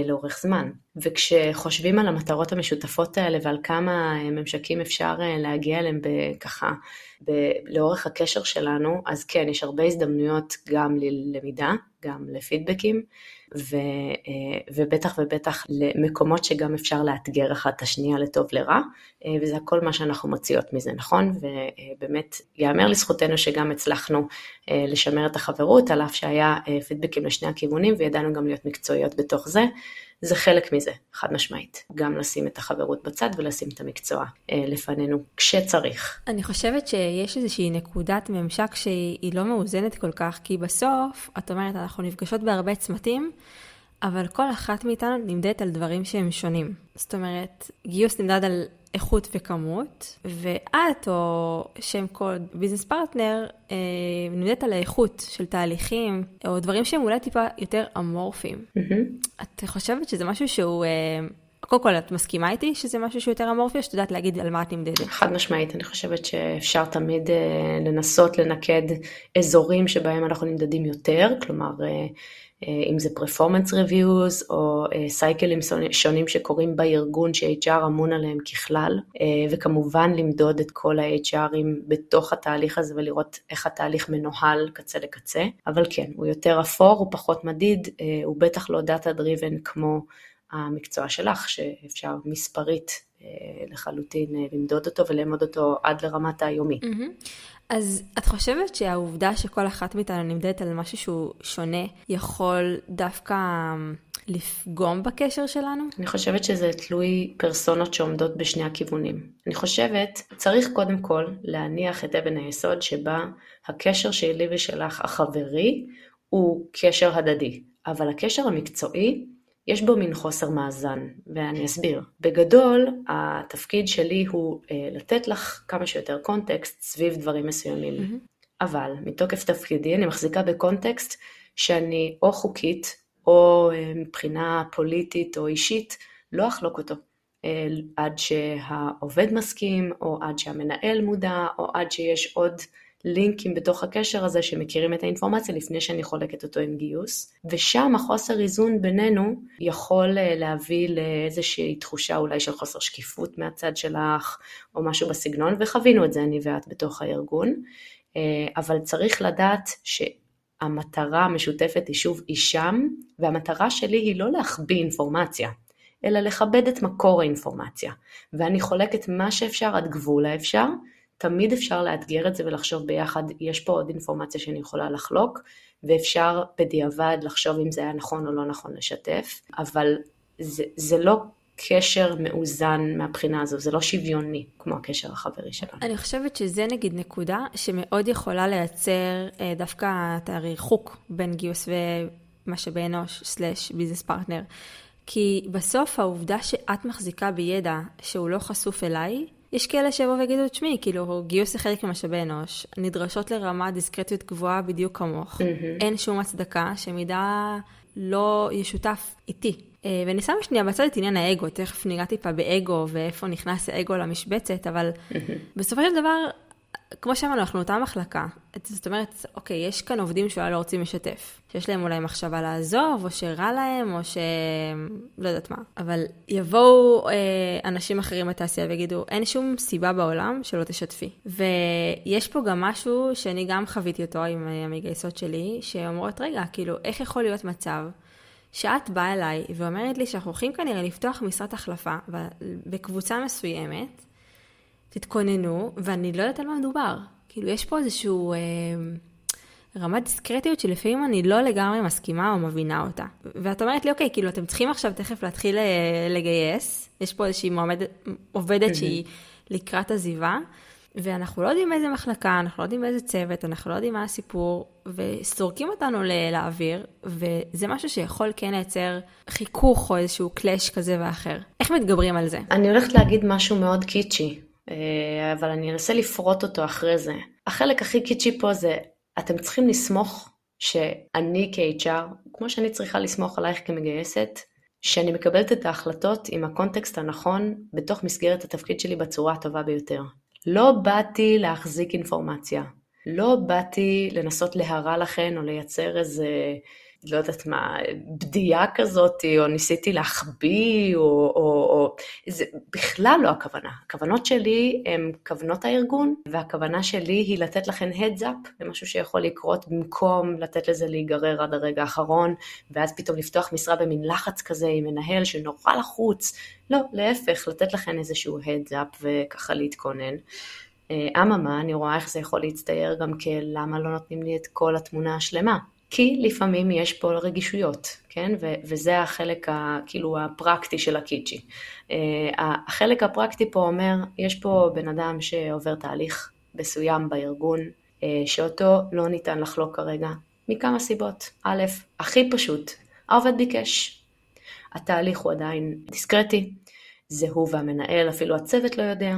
לאורך 0.06 0.40
זמן. 0.42 0.70
וכשחושבים 0.96 2.00
על 2.00 2.08
המטרות 2.08 2.52
המשותפות 2.52 3.18
האלה 3.18 3.38
ועל 3.42 3.58
כמה 3.64 4.24
ממשקים 4.24 4.82
אפשר 4.82 5.16
להגיע 5.38 5.80
אליהם 5.80 6.02
ככה 6.40 6.72
לאורך 7.66 8.06
הקשר 8.08 8.44
שלנו, 8.44 9.02
אז 9.06 9.24
כן, 9.24 9.46
יש 9.50 9.64
הרבה 9.64 9.84
הזדמנויות 9.84 10.54
גם 10.70 10.98
ללמידה, 10.98 11.74
גם 12.02 12.26
לפידבקים, 12.30 13.04
ו, 13.58 13.76
אה, 14.28 14.60
ובטח 14.74 15.20
ובטח 15.20 15.66
למקומות 15.70 16.44
שגם 16.44 16.74
אפשר 16.74 17.04
לאתגר 17.04 17.52
אחת 17.52 17.76
את 17.76 17.82
השנייה 17.82 18.20
לטוב 18.20 18.48
לרע, 18.52 18.80
אה, 19.26 19.32
וזה 19.42 19.58
הכל 19.58 19.82
מה 19.82 19.94
שאנחנו 19.94 20.30
מוציאות 20.30 20.74
מזה, 20.74 20.92
נכון? 20.94 21.34
ובאמת, 21.36 22.36
ייאמר 22.58 22.88
לזכותנו 22.88 23.38
שגם 23.38 23.72
הצלחנו 23.72 24.28
אה, 24.70 24.86
לשמר 24.88 25.26
את 25.26 25.36
החברות, 25.36 25.92
על 25.92 26.02
אף 26.02 26.16
שהיה 26.16 26.56
פידבקים 26.88 27.26
לשני 27.26 27.48
הכיוונים, 27.48 27.96
וידענו 27.98 28.34
גם 28.34 28.48
להיות 28.48 28.66
מקצועיות 28.66 29.16
בתוך 29.16 29.50
זה. 29.50 29.64
זה 30.22 30.36
חלק 30.36 30.74
מזה, 30.74 30.92
חד 31.14 31.34
משמעית. 31.34 31.84
גם 31.96 32.18
לשים 32.18 32.48
את 32.48 32.58
החברות 32.58 33.04
בצד 33.04 33.30
ולשים 33.38 33.70
את 33.74 33.82
המקצוע 33.82 34.26
אה, 34.52 34.64
לפנינו 34.68 35.24
כשצריך. 35.38 36.20
אני 36.28 36.44
חושבת 36.44 36.88
שיש 36.88 37.38
איזושהי 37.38 37.70
נקודת 37.70 38.30
ממשק 38.30 38.76
שהיא 38.76 39.34
לא 39.34 39.46
מאוזנת 39.46 39.96
כל 39.96 40.12
כך, 40.12 40.40
כי 40.44 40.58
בסוף, 40.58 41.30
את 41.38 41.52
אומרת, 41.52 41.76
אנחנו 41.76 42.04
נפגשות 42.04 42.42
בהרבה 42.42 42.76
צמתים, 42.76 43.32
אבל 44.04 44.28
כל 44.28 44.52
אחת 44.52 44.86
מאיתנו 44.86 45.18
נמדדת 45.18 45.62
על 45.62 45.70
דברים 45.70 46.06
שהם 46.06 46.32
שונים. 46.32 46.74
זאת 46.96 47.14
אומרת, 47.14 47.72
גיוס 47.88 48.20
נמדד 48.20 48.46
על 48.46 48.64
איכות 48.96 49.28
וכמות, 49.36 50.20
ואת 50.26 51.08
או 51.08 51.64
שם 51.80 52.08
קוד 52.08 52.48
business 52.54 52.84
partner 52.84 53.46
אה, 53.72 53.78
נמדדת 54.32 54.64
על 54.64 54.74
האיכות 54.74 55.26
של 55.30 55.46
תהליכים, 55.46 56.24
או 56.48 56.60
דברים 56.60 56.86
שהם 56.86 57.02
אולי 57.02 57.20
טיפה 57.20 57.46
יותר 57.58 57.84
אמורפיים. 57.98 58.66
Mm-hmm. 58.78 59.42
את 59.42 59.64
חושבת 59.68 60.10
שזה 60.10 60.26
משהו 60.26 60.48
שהוא... 60.48 60.86
אה, 60.86 61.28
קודם 61.60 61.84
כל, 61.84 61.96
את 61.96 62.12
מסכימה 62.12 62.52
איתי 62.52 62.76
שזה 62.76 63.00
משהו 63.00 63.22
שהוא 63.22 63.32
יותר 63.32 63.52
אמורפי, 63.52 63.78
או 63.78 63.84
שאת 63.84 63.94
יודעת 63.94 64.12
להגיד 64.12 64.40
על 64.40 64.50
מה 64.50 64.62
את 64.62 64.74
נמדדת? 64.74 65.06
חד 65.08 65.34
משמעית, 65.34 65.76
אני 65.76 65.84
חושבת 65.84 66.26
שאפשר 66.26 66.86
תמיד 66.86 67.30
אה, 67.30 67.36
לנסות 67.86 68.38
לנקד 68.38 68.82
אזורים 69.38 69.88
שבהם 69.88 70.26
אנחנו 70.26 70.48
נמדדים 70.48 70.86
יותר, 70.86 71.30
כלומר, 71.42 71.72
אה, 71.84 72.08
אם 72.64 73.00
זה 73.00 73.10
performance 73.16 73.74
reviews 73.74 74.48
או 74.50 74.86
סייקלים 75.08 75.60
אה, 75.60 75.94
שונים 75.94 76.28
שקורים 76.28 76.76
בארגון 76.76 77.34
ש-HR 77.34 77.86
אמון 77.86 78.14
עליהם 78.14 78.38
ככלל, 78.40 79.00
אה, 79.22 79.26
וכמובן 79.52 80.14
למדוד 80.14 80.60
את 80.60 80.72
כל 80.72 81.00
ה-HRים 81.00 81.68
בתוך 81.88 82.34
התהליך 82.34 82.78
הזה 82.78 82.94
ולראות 82.96 83.40
איך 83.50 83.66
התהליך 83.66 84.10
מנוהל 84.10 84.70
קצה 84.74 85.00
לקצה, 85.00 85.46
אבל 85.68 85.84
כן, 85.90 86.12
הוא 86.16 86.26
יותר 86.26 86.62
אפור, 86.62 87.00
הוא 87.00 87.08
פחות 87.12 87.44
מדיד, 87.44 87.88
הוא 88.24 88.36
בטח 88.38 88.70
לא 88.70 88.82
data 88.82 89.14
driven 89.14 89.58
כמו 89.60 90.06
המקצוע 90.52 91.10
שלך, 91.10 91.50
שאפשר 91.50 92.16
מספרית 92.26 92.92
לחלוטין 93.72 94.30
למדוד 94.52 94.86
אותו 94.86 95.08
ולאמוד 95.08 95.42
אותו 95.42 95.78
עד 95.84 96.06
לרמת 96.06 96.42
היומי. 96.42 96.80
Mm-hmm. 96.84 97.28
אז 97.70 98.04
את 98.18 98.26
חושבת 98.26 98.76
שהעובדה 98.76 99.36
שכל 99.36 99.68
אחת 99.68 99.96
מאיתנו 99.96 100.24
נמדדת 100.24 100.62
על 100.62 100.74
משהו 100.74 100.98
שהוא 100.98 101.34
שונה, 101.42 101.86
יכול 102.10 102.78
דווקא 102.90 103.34
אמ, 103.34 103.96
לפגום 104.28 105.04
בקשר 105.04 105.48
שלנו? 105.48 105.84
אני 106.00 106.08
חושבת 106.08 106.44
שזה 106.44 106.72
תלוי 106.88 107.34
פרסונות 107.38 107.94
שעומדות 107.94 108.38
בשני 108.38 108.64
הכיוונים. 108.64 109.30
אני 109.48 109.56
חושבת, 109.56 110.22
צריך 110.38 110.70
קודם 110.74 111.02
כל 111.02 111.26
להניח 111.44 112.04
את 112.06 112.16
אבן 112.16 112.38
היסוד 112.38 112.82
שבה 112.82 113.20
הקשר 113.68 114.12
שלי 114.12 114.48
ושלך 114.52 115.02
החברי 115.02 115.86
הוא 116.30 116.68
קשר 116.72 117.18
הדדי, 117.18 117.64
אבל 117.88 118.10
הקשר 118.10 118.48
המקצועי 118.48 119.26
יש 119.68 119.82
בו 119.82 119.96
מין 119.96 120.14
חוסר 120.14 120.50
מאזן, 120.50 121.08
ואני 121.28 121.66
אסביר. 121.66 122.02
בגדול, 122.20 122.88
התפקיד 123.08 123.88
שלי 123.88 124.26
הוא 124.26 124.62
אה, 124.72 124.90
לתת 124.92 125.28
לך 125.28 125.64
כמה 125.68 125.88
שיותר 125.88 126.20
קונטקסט 126.22 126.82
סביב 126.82 127.16
דברים 127.16 127.48
מסוימים. 127.48 127.94
Mm-hmm. 127.94 128.36
אבל 128.62 128.92
מתוקף 129.06 129.44
תפקידי 129.44 129.96
אני 129.96 130.06
מחזיקה 130.06 130.44
בקונטקסט 130.44 131.20
שאני 131.56 132.18
או 132.22 132.32
חוקית, 132.32 132.96
או 133.28 133.70
אה, 133.74 133.94
מבחינה 133.96 134.64
פוליטית 134.72 135.38
או 135.38 135.48
אישית, 135.48 135.98
לא 136.32 136.48
אחלוק 136.48 136.78
אותו. 136.78 136.96
אה, 137.46 137.68
עד 137.98 138.18
שהעובד 138.18 139.34
מסכים, 139.34 139.92
או 140.02 140.20
עד 140.22 140.40
שהמנהל 140.40 141.02
מודע, 141.02 141.46
או 141.60 141.68
עד 141.74 141.92
שיש 141.92 142.34
עוד 142.36 142.62
לינקים 143.06 143.54
בתוך 143.54 143.84
הקשר 143.84 144.26
הזה 144.26 144.42
שמכירים 144.42 144.94
את 144.94 145.04
האינפורמציה 145.04 145.56
לפני 145.56 145.82
שאני 145.82 146.04
חולקת 146.04 146.44
אותו 146.44 146.60
עם 146.60 146.78
גיוס, 146.78 147.34
ושם 147.46 147.96
החוסר 147.96 148.40
איזון 148.40 148.82
בינינו 148.82 149.36
יכול 149.60 150.18
אה, 150.18 150.36
להביא 150.36 150.90
לאיזושהי 150.90 151.76
תחושה 151.76 152.18
אולי 152.18 152.40
של 152.40 152.52
חוסר 152.52 152.80
שקיפות 152.80 153.38
מהצד 153.38 153.78
שלך, 153.78 154.38
או 154.76 154.84
משהו 154.84 155.10
בסגנון, 155.10 155.56
וחווינו 155.60 156.06
את 156.06 156.14
זה 156.14 156.24
אני 156.24 156.40
ואת 156.44 156.68
בתוך 156.68 157.02
הארגון, 157.02 157.54
אה, 158.16 158.22
אבל 158.58 158.80
צריך 158.80 159.22
לדעת 159.22 159.70
שהמטרה 159.84 161.26
המשותפת 161.26 161.88
היא 161.88 161.96
שוב 161.96 162.22
היא 162.28 162.38
שם, 162.38 162.88
והמטרה 163.20 163.70
שלי 163.70 163.98
היא 163.98 164.20
לא 164.20 164.32
להחביא 164.32 164.78
אינפורמציה, 164.78 165.50
אלא 166.06 166.20
לכבד 166.20 166.68
את 166.68 166.84
מקור 166.84 167.22
האינפורמציה. 167.22 167.92
ואני 168.34 168.60
חולקת 168.60 169.10
מה 169.10 169.32
שאפשר 169.32 169.76
עד 169.76 169.88
גבול 169.88 170.26
האפשר, 170.26 170.66
תמיד 171.18 171.54
אפשר 171.54 171.84
לאתגר 171.84 172.28
את 172.28 172.36
זה 172.36 172.46
ולחשוב 172.46 172.88
ביחד, 172.88 173.24
יש 173.40 173.60
פה 173.60 173.74
עוד 173.74 173.90
אינפורמציה 173.90 174.42
שאני 174.42 174.60
יכולה 174.60 174.90
לחלוק, 174.90 175.40
ואפשר 175.84 176.44
בדיעבד 176.60 177.18
לחשוב 177.22 177.60
אם 177.60 177.72
זה 177.72 177.82
היה 177.82 177.94
נכון 177.94 178.28
או 178.28 178.32
לא 178.32 178.46
נכון 178.46 178.74
לשתף, 178.78 179.42
אבל 179.58 179.96
זה, 180.40 180.64
זה 180.76 180.98
לא 180.98 181.18
קשר 181.56 182.16
מאוזן 182.20 182.82
מהבחינה 182.98 183.42
הזו, 183.42 183.60
זה 183.60 183.72
לא 183.72 183.82
שוויוני 183.82 184.46
כמו 184.60 184.76
הקשר 184.76 185.12
החברי 185.12 185.54
שלנו. 185.54 185.82
אני 185.82 185.98
חושבת 185.98 186.36
שזה 186.36 186.66
נגיד 186.72 186.94
נקודה 186.94 187.40
שמאוד 187.56 188.08
יכולה 188.08 188.48
לייצר 188.48 189.28
אה, 189.40 189.54
דווקא 189.58 190.18
את 190.18 190.30
הריחוק 190.30 190.98
בין 191.10 191.34
גיוס 191.34 191.70
ומשאבי 192.48 192.86
אנוש 192.86 193.24
slash 193.24 193.72
business 193.72 194.02
partner. 194.02 194.42
כי 195.06 195.48
בסוף 195.52 196.00
העובדה 196.00 196.42
שאת 196.42 196.86
מחזיקה 196.86 197.32
בידע 197.32 197.80
שהוא 198.02 198.30
לא 198.30 198.40
חשוף 198.40 198.84
אליי, 198.84 199.26
יש 199.56 199.68
כאלה 199.68 199.92
שיבואו 199.92 200.18
ויגידו, 200.18 200.50
תשמעי, 200.50 200.78
כאילו, 200.82 201.24
גיוס 201.28 201.54
זה 201.54 201.60
חלק 201.60 201.84
ממשאבי 201.84 202.22
אנוש, 202.22 202.68
נדרשות 202.78 203.32
לרמת 203.32 203.74
דיסקרטיות 203.74 204.24
גבוהה 204.24 204.62
בדיוק 204.62 204.98
כמוך. 204.98 205.42
Mm-hmm. 205.42 205.82
אין 205.82 205.98
שום 205.98 206.20
הצדקה 206.20 206.74
שמידע 206.76 207.56
לא 207.98 208.50
ישותף 208.54 209.16
איתי. 209.28 209.56
אה, 209.86 210.04
ואני 210.08 210.22
שמה 210.22 210.36
שנייה 210.42 210.64
בצד 210.64 210.84
את 210.84 210.98
עניין 210.98 211.18
האגו, 211.18 211.50
תכף 211.50 211.86
ניגע 211.86 212.06
טיפה 212.06 212.32
באגו 212.32 212.86
ואיפה 212.90 213.28
נכנס 213.28 213.70
האגו 213.70 213.96
למשבצת, 213.96 214.68
אבל 214.68 214.90
בסופו 215.56 215.82
של 215.82 216.00
דבר, 216.00 216.18
כמו 217.02 217.16
שאמרנו, 217.16 217.40
אנחנו 217.40 217.60
אותה 217.60 217.78
מחלקה. 217.80 218.28
זאת 218.64 218.88
אומרת, 218.88 219.26
אוקיי, 219.36 219.58
יש 219.58 219.82
כאן 219.82 220.00
עובדים 220.00 220.30
שאולי 220.30 220.52
לא 220.52 220.58
רוצים 220.58 220.82
לשתף. 220.82 221.42
שיש 221.52 221.70
להם 221.70 221.84
אולי 221.84 222.00
מחשבה 222.00 222.42
לעזוב, 222.42 223.04
או 223.04 223.12
שרע 223.12 223.52
להם, 223.52 223.94
או 223.94 224.04
ש... 224.04 224.18
לא 225.18 225.30
יודעת 225.30 225.52
מה. 225.52 225.58
אבל 225.78 226.04
יבואו 226.28 227.10
אה, 227.10 227.14
אנשים 227.66 228.00
אחרים 228.00 228.28
בתעשייה 228.28 228.68
ויגידו, 228.68 229.06
אין 229.10 229.26
שום 229.26 229.56
סיבה 229.58 229.94
בעולם 229.94 230.40
שלא 230.44 230.64
תשתפי. 230.64 231.10
ויש 231.26 232.28
פה 232.28 232.42
גם 232.46 232.62
משהו 232.62 233.10
שאני 233.14 233.46
גם 233.46 233.66
חוויתי 233.66 234.04
אותו 234.04 234.24
עם 234.24 234.48
המגייסות 234.48 235.18
שלי, 235.18 235.60
שאומרות, 235.62 236.22
רגע, 236.22 236.44
כאילו, 236.54 236.76
איך 236.86 237.00
יכול 237.00 237.24
להיות 237.24 237.44
מצב 237.44 237.86
שאת 238.52 238.90
באה 238.90 239.14
אליי 239.14 239.46
ואומרת 239.56 239.98
לי 239.98 240.06
שאנחנו 240.06 240.32
הולכים 240.32 240.54
כנראה 240.54 240.84
לפתוח 240.84 241.22
משרת 241.22 241.54
החלפה 241.54 241.96
בקבוצה 242.66 243.20
מסוימת, 243.26 244.06
תתכוננו, 244.96 245.72
ואני 245.78 246.12
לא 246.12 246.22
יודעת 246.22 246.40
על 246.40 246.48
מה 246.48 246.56
מדובר. 246.60 246.98
כאילו, 247.30 247.50
יש 247.50 247.66
פה 247.66 247.78
איזשהו 247.78 248.34
אה, 248.34 248.38
רמת 249.80 250.04
דיסקרטיות 250.04 250.60
שלפעמים 250.60 251.06
אני 251.06 251.24
לא 251.24 251.42
לגמרי 251.42 251.82
מסכימה 251.82 252.34
או 252.34 252.40
מבינה 252.40 252.82
אותה. 252.82 253.06
ואת 253.36 253.62
אומרת 253.62 253.86
לי, 253.86 253.92
אוקיי, 253.92 254.10
כאילו, 254.14 254.30
אתם 254.30 254.46
צריכים 254.46 254.70
עכשיו 254.70 254.92
תכף 254.96 255.24
להתחיל 255.24 255.58
אה, 255.58 256.08
לגייס, 256.10 256.90
יש 257.02 257.14
פה 257.14 257.26
איזושהי 257.26 257.50
מועמדת, 257.50 257.90
עובדת 258.32 258.76
שהיא 258.76 259.04
לקראת 259.50 259.92
עזיבה, 259.92 260.38
ואנחנו 260.96 261.44
לא 261.44 261.48
יודעים 261.48 261.70
באיזה 261.70 261.90
מחלקה, 261.90 262.40
אנחנו 262.40 262.62
לא 262.62 262.66
יודעים 262.66 262.82
באיזה 262.82 263.00
צוות, 263.00 263.46
אנחנו 263.46 263.72
לא 263.72 263.76
יודעים 263.76 263.94
מה 263.94 264.04
הסיפור, 264.04 264.68
וסורקים 264.86 265.70
אותנו 265.70 266.04
לאוויר, 266.32 266.86
וזה 267.04 267.68
משהו 267.68 267.90
שיכול 267.90 268.32
כן 268.36 268.52
לייצר 268.52 269.00
חיכוך 269.30 269.90
או 269.90 269.98
איזשהו 269.98 270.30
קלאש 270.30 270.70
כזה 270.70 270.98
ואחר. 271.00 271.38
איך 271.60 271.72
מתגברים 271.72 272.18
על 272.18 272.28
זה? 272.28 272.40
אני 272.52 272.70
הולכת 272.70 272.94
להגיד 272.94 273.26
משהו 273.26 273.56
מאוד 273.56 273.86
קיצ'י, 273.86 274.40
אבל 275.34 275.50
אני 275.50 275.72
אנסה 275.72 275.94
לפרוט 275.94 276.44
אותו 276.44 276.66
אחרי 276.66 276.98
זה. 276.98 277.14
החלק 277.48 277.82
הכי 277.82 278.04
קיצ'י 278.04 278.40
פה 278.40 278.54
זה, 278.54 278.78
אתם 279.20 279.38
צריכים 279.38 279.68
לסמוך 279.68 280.30
שאני 280.60 281.52
כ-HR, 281.56 282.30
כמו 282.34 282.50
שאני 282.50 282.70
צריכה 282.70 283.00
לסמוך 283.00 283.38
עלייך 283.38 283.62
כמגייסת, 283.66 284.40
שאני 284.82 285.12
מקבלת 285.12 285.52
את 285.52 285.66
ההחלטות 285.66 286.28
עם 286.32 286.44
הקונטקסט 286.44 286.98
הנכון 286.98 287.56
בתוך 287.74 288.04
מסגרת 288.04 288.44
התפקיד 288.44 288.80
שלי 288.80 288.96
בצורה 288.96 289.34
הטובה 289.34 289.64
ביותר. 289.64 290.02
לא 290.48 290.72
באתי 290.72 291.38
להחזיק 291.40 291.94
אינפורמציה, 291.94 292.64
לא 293.06 293.36
באתי 293.36 294.10
לנסות 294.14 294.56
להרע 294.56 294.98
לכן 294.98 295.38
או 295.38 295.42
לייצר 295.42 295.98
איזה, 295.98 296.28
לא 297.12 297.18
יודעת 297.18 297.46
מה, 297.46 297.78
בדיה 298.20 298.66
כזאת, 298.76 299.26
או 299.40 299.48
ניסיתי 299.48 299.94
להחביא, 299.94 300.96
או, 300.96 301.02
או, 301.02 301.42
או... 301.46 301.96
זה 302.30 302.46
בכלל 302.76 303.20
לא 303.24 303.30
הכוונה. 303.30 303.70
הכוונות 303.86 304.26
שלי 304.26 304.84
הן 304.86 305.12
כוונות 305.28 305.66
הארגון, 305.66 306.16
והכוונה 306.28 306.84
שלי 306.84 307.14
היא 307.14 307.40
לתת 307.40 307.68
לכן 307.68 307.92
heads 307.92 308.22
up 308.22 308.50
למשהו 308.60 308.88
שיכול 308.88 309.22
לקרות 309.22 309.66
במקום 309.68 310.34
לתת 310.40 310.68
לזה 310.68 310.88
להיגרר 310.88 311.42
עד 311.42 311.54
הרגע 311.54 311.82
האחרון, 311.82 312.36
ואז 312.72 312.94
פתאום 312.98 313.18
לפתוח 313.18 313.54
משרה 313.54 313.76
במין 313.76 314.02
לחץ 314.04 314.42
כזה 314.42 314.68
עם 314.68 314.84
מנהל 314.84 315.24
שנורא 315.24 315.74
לחוץ. 315.80 316.38
לא, 316.70 316.80
להפך, 316.94 317.48
לתת 317.48 317.74
לכן 317.74 318.00
איזשהו 318.00 318.40
heads 318.40 318.72
up 318.72 318.98
וככה 319.02 319.54
להתכונן. 319.54 320.16
אממה, 320.92 321.62
אני 321.62 321.74
רואה 321.74 321.96
איך 321.96 322.10
זה 322.10 322.20
יכול 322.20 322.42
להצטייר 322.42 322.96
גם 322.96 323.18
כלמה 323.18 323.80
לא 323.80 323.92
נותנים 323.92 324.24
לי 324.24 324.36
את 324.36 324.48
כל 324.54 324.76
התמונה 324.76 325.16
השלמה. 325.16 325.58
כי 325.96 326.18
לפעמים 326.22 326.72
יש 326.72 326.94
פה 326.94 327.12
רגישויות, 327.12 327.98
כן? 328.10 328.32
ו- 328.40 328.54
וזה 328.64 329.00
החלק 329.00 329.50
ה- 329.50 329.80
כאילו 329.86 330.18
הפרקטי 330.20 330.78
של 330.78 330.96
הקיצ'י. 330.96 331.42
Uh, 331.90 331.92
החלק 332.38 333.04
הפרקטי 333.04 333.52
פה 333.52 333.60
אומר, 333.60 333.96
יש 334.18 334.36
פה 334.36 334.70
בן 334.74 334.88
אדם 334.88 335.22
שעובר 335.22 335.76
תהליך 335.76 336.32
מסוים 336.56 337.10
בארגון, 337.10 337.60
uh, 337.60 338.04
שאותו 338.26 338.82
לא 338.92 339.08
ניתן 339.08 339.40
לחלוק 339.40 339.76
כרגע, 339.76 340.10
מכמה 340.50 340.80
סיבות. 340.80 341.30
א', 341.44 341.64
הכי 342.00 342.30
פשוט, 342.32 342.72
העובד 343.10 343.34
ביקש. 343.38 344.02
התהליך 344.74 345.20
הוא 345.20 345.32
עדיין 345.32 345.76
דיסקרטי, 345.92 346.50
זה 347.08 347.28
הוא 347.30 347.48
והמנהל, 347.52 348.10
אפילו 348.10 348.36
הצוות 348.36 348.78
לא 348.78 348.84
יודע. 348.84 349.16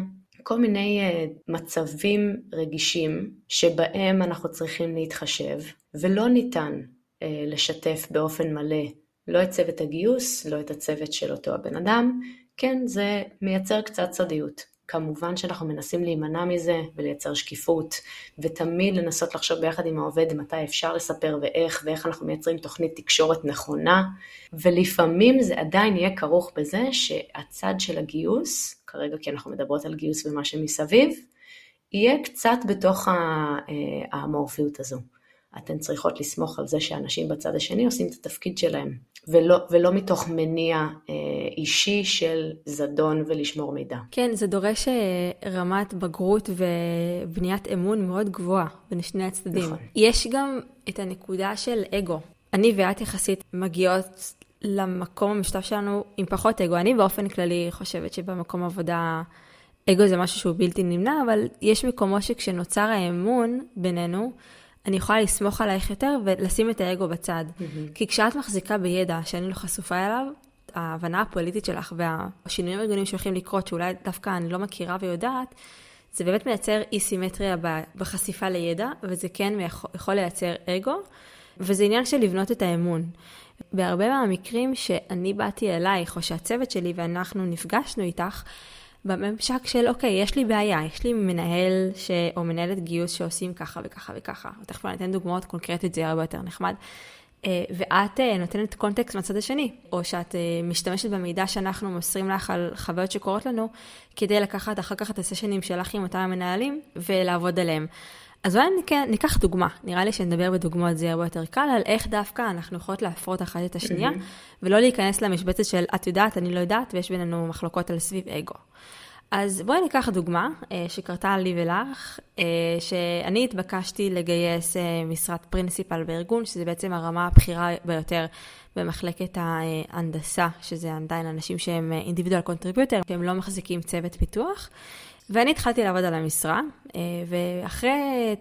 כל 0.47 0.59
מיני 0.59 1.01
uh, 1.01 1.33
מצבים 1.47 2.41
רגישים 2.53 3.31
שבהם 3.47 4.21
אנחנו 4.21 4.51
צריכים 4.51 4.95
להתחשב, 4.95 5.59
ולא 5.93 6.27
ניתן 6.27 6.81
uh, 6.81 7.25
לשתף 7.47 8.07
באופן 8.11 8.53
מלא 8.53 8.85
לא 9.27 9.43
את 9.43 9.49
צוות 9.49 9.81
הגיוס, 9.81 10.45
לא 10.45 10.59
את 10.59 10.71
הצוות 10.71 11.13
של 11.13 11.31
אותו 11.31 11.53
הבן 11.53 11.75
אדם, 11.75 12.19
כן, 12.57 12.81
זה 12.85 13.23
מייצר 13.41 13.81
קצת 13.81 14.13
סודיות. 14.13 14.61
כמובן 14.87 15.37
שאנחנו 15.37 15.67
מנסים 15.67 16.03
להימנע 16.03 16.45
מזה 16.45 16.81
ולייצר 16.95 17.33
שקיפות, 17.33 17.95
ותמיד 18.39 18.95
לנסות 18.95 19.35
לחשוב 19.35 19.59
ביחד 19.59 19.85
עם 19.85 19.99
העובד 19.99 20.33
מתי 20.33 20.63
אפשר 20.63 20.93
לספר 20.93 21.39
ואיך, 21.41 21.83
ואיך 21.85 22.05
אנחנו 22.05 22.25
מייצרים 22.25 22.57
תוכנית 22.57 22.95
תקשורת 22.95 23.45
נכונה, 23.45 24.03
ולפעמים 24.53 25.41
זה 25.41 25.59
עדיין 25.59 25.97
יהיה 25.97 26.15
כרוך 26.15 26.51
בזה 26.55 26.83
שהצד 26.91 27.73
של 27.79 27.97
הגיוס, 27.97 28.76
כרגע 28.87 29.17
כי 29.17 29.29
אנחנו 29.29 29.51
מדברות 29.51 29.85
על 29.85 29.95
גיוס 29.95 30.25
ומה 30.25 30.45
שמסביב, 30.45 31.09
יהיה 31.93 32.23
קצת 32.23 32.57
בתוך 32.67 33.07
אה, 33.07 33.13
האמורפיות 34.11 34.79
הזו. 34.79 34.97
אתן 35.57 35.77
צריכות 35.77 36.19
לסמוך 36.19 36.59
על 36.59 36.67
זה 36.67 36.79
שאנשים 36.79 37.27
בצד 37.27 37.55
השני 37.55 37.85
עושים 37.85 38.07
את 38.07 38.13
התפקיד 38.13 38.57
שלהם, 38.57 38.97
ולא, 39.27 39.57
ולא 39.71 39.93
מתוך 39.93 40.29
מניע 40.29 40.77
אה, 40.77 41.15
אישי 41.57 42.03
של 42.03 42.51
זדון 42.65 43.23
ולשמור 43.27 43.71
מידע. 43.71 43.97
כן, 44.11 44.29
זה 44.33 44.47
דורש 44.47 44.87
אה, 44.87 45.51
רמת 45.51 45.93
בגרות 45.93 46.49
ובניית 46.49 47.67
אמון 47.67 48.07
מאוד 48.07 48.29
גבוהה 48.29 48.67
בין 48.89 49.01
שני 49.01 49.23
הצדדים. 49.23 49.63
נכון. 49.63 49.77
יש 49.95 50.27
גם 50.31 50.59
את 50.89 50.99
הנקודה 50.99 51.55
של 51.55 51.83
אגו. 51.91 52.19
אני 52.53 52.73
ואת 52.75 53.01
יחסית 53.01 53.43
מגיעות 53.53 54.33
למקום 54.61 55.31
המשותף 55.31 55.61
שלנו 55.61 56.03
עם 56.17 56.25
פחות 56.25 56.61
אגו. 56.61 56.75
אני 56.75 56.93
באופן 56.93 57.27
כללי 57.27 57.67
חושבת 57.71 58.13
שבמקום 58.13 58.63
עבודה 58.63 59.21
אגו 59.89 60.07
זה 60.07 60.17
משהו 60.17 60.39
שהוא 60.39 60.55
בלתי 60.57 60.83
נמנע, 60.83 61.13
אבל 61.25 61.47
יש 61.61 61.85
מקומות 61.85 62.23
שכשנוצר 62.23 62.81
האמון 62.81 63.59
בינינו, 63.75 64.31
אני 64.85 64.97
יכולה 64.97 65.21
לסמוך 65.21 65.61
עלייך 65.61 65.89
יותר 65.89 66.17
ולשים 66.25 66.69
את 66.69 66.81
האגו 66.81 67.07
בצד. 67.07 67.45
Mm-hmm. 67.47 67.93
כי 67.93 68.07
כשאת 68.07 68.35
מחזיקה 68.35 68.77
בידע 68.77 69.19
שאני 69.25 69.49
לא 69.49 69.53
חשופה 69.53 69.95
אליו, 69.95 70.25
ההבנה 70.73 71.21
הפוליטית 71.21 71.65
שלך 71.65 71.93
והשינויים 71.97 72.79
הארגוניים 72.79 73.05
שהולכים 73.05 73.33
לקרות, 73.33 73.67
שאולי 73.67 73.93
דווקא 74.05 74.37
אני 74.37 74.49
לא 74.49 74.59
מכירה 74.59 74.97
ויודעת, 74.99 75.55
זה 76.13 76.23
באמת 76.23 76.45
מייצר 76.45 76.81
אי 76.91 76.99
סימטריה 76.99 77.55
בחשיפה 77.95 78.49
לידע, 78.49 78.89
וזה 79.03 79.27
כן 79.33 79.53
יכול 79.95 80.13
לייצר 80.13 80.53
אגו, 80.69 80.95
וזה 81.57 81.83
עניין 81.83 82.05
של 82.05 82.17
לבנות 82.17 82.51
את 82.51 82.61
האמון. 82.61 83.03
בהרבה 83.73 84.09
מהמקרים 84.09 84.75
שאני 84.75 85.33
באתי 85.33 85.71
אלייך, 85.71 86.15
או 86.15 86.21
שהצוות 86.21 86.71
שלי 86.71 86.93
ואנחנו 86.95 87.45
נפגשנו 87.45 88.03
איתך, 88.03 88.43
בממשק 89.05 89.67
של, 89.67 89.87
אוקיי, 89.87 90.21
יש 90.21 90.35
לי 90.35 90.45
בעיה, 90.45 90.79
יש 90.85 91.03
לי 91.03 91.13
מנהל 91.13 91.91
ש... 91.95 92.11
או 92.35 92.43
מנהלת 92.43 92.79
גיוס 92.79 93.11
שעושים 93.11 93.53
ככה 93.53 93.81
וככה 93.83 94.13
וככה, 94.15 94.49
תכף 94.65 94.85
אני 94.85 94.95
אתן 94.95 95.11
דוגמאות 95.11 95.45
קונקרטית, 95.45 95.93
זה 95.93 96.01
יהיה 96.01 96.09
הרבה 96.09 96.23
יותר 96.23 96.41
נחמד. 96.41 96.75
אה, 97.45 97.63
ואת 97.77 98.19
אה, 98.19 98.37
נותנת 98.37 98.75
קונטקסט 98.75 99.15
מהצד 99.15 99.37
השני, 99.37 99.71
או 99.91 100.03
שאת 100.03 100.35
אה, 100.35 100.39
משתמשת 100.63 101.09
במידע 101.09 101.47
שאנחנו 101.47 101.89
מוסרים 101.89 102.29
לך 102.29 102.49
על 102.49 102.71
חוויות 102.75 103.11
שקורות 103.11 103.45
לנו, 103.45 103.69
כדי 104.15 104.39
לקחת 104.39 104.79
אחר 104.79 104.95
כך 104.95 105.11
את 105.11 105.19
הסשנים 105.19 105.61
שלך 105.61 105.93
עם 105.93 106.03
אותם 106.03 106.19
המנהלים 106.19 106.81
ולעבוד 106.95 107.59
עליהם. 107.59 107.87
אז 108.43 108.55
אולי 108.55 108.67
ניקח 109.07 109.37
דוגמה, 109.37 109.67
נראה 109.83 110.05
לי 110.05 110.11
שנדבר 110.11 110.51
בדוגמאות 110.51 110.97
זה 110.97 111.05
יהיה 111.05 111.13
הרבה 111.13 111.25
יותר 111.25 111.45
קל, 111.45 111.67
על 111.75 111.81
איך 111.85 112.07
דווקא 112.07 112.41
אנחנו 112.41 112.77
יכולות 112.77 113.01
להפרות 113.01 113.41
אחת 113.41 113.61
את 113.65 113.75
השנייה, 113.75 114.09
mm-hmm. 114.09 114.63
ולא 114.63 114.79
להיכנס 114.79 115.21
למשבצת 115.21 115.65
של 115.65 115.83
את 115.95 116.07
יודעת, 116.07 116.37
אני 116.37 116.53
לא 116.53 116.59
יודעת, 116.59 116.93
ויש 116.93 117.09
בינינו 117.09 117.47
מחלוקות 117.47 117.89
על 117.89 117.99
סביב 117.99 118.27
אגו. 118.27 118.53
אז 119.31 119.61
בואי 119.61 119.81
ניקח 119.81 120.09
דוגמה 120.09 120.49
אה, 120.71 120.85
שקרתה 120.89 121.37
לי 121.37 121.53
ולך, 121.57 122.19
אה, 122.39 122.43
שאני 122.79 123.43
התבקשתי 123.43 124.09
לגייס 124.09 124.77
אה, 124.77 125.05
משרת 125.05 125.45
principal 125.45 126.03
בארגון, 126.03 126.45
שזה 126.45 126.65
בעצם 126.65 126.93
הרמה 126.93 127.27
הבכירה 127.27 127.69
ביותר 127.85 128.25
במחלקת 128.75 129.37
ההנדסה, 129.41 130.47
שזה 130.61 130.95
עדיין 130.95 131.25
אנשים 131.25 131.57
שהם 131.57 131.93
individual 131.93 132.41
contributor, 132.41 133.01
שהם 133.07 133.23
לא 133.23 133.33
מחזיקים 133.33 133.81
צוות 133.81 134.15
פיתוח. 134.15 134.69
ואני 135.29 135.51
התחלתי 135.51 135.83
לעבוד 135.83 136.03
על 136.03 136.13
המשרה, 136.13 136.61
ואחרי 137.27 138.35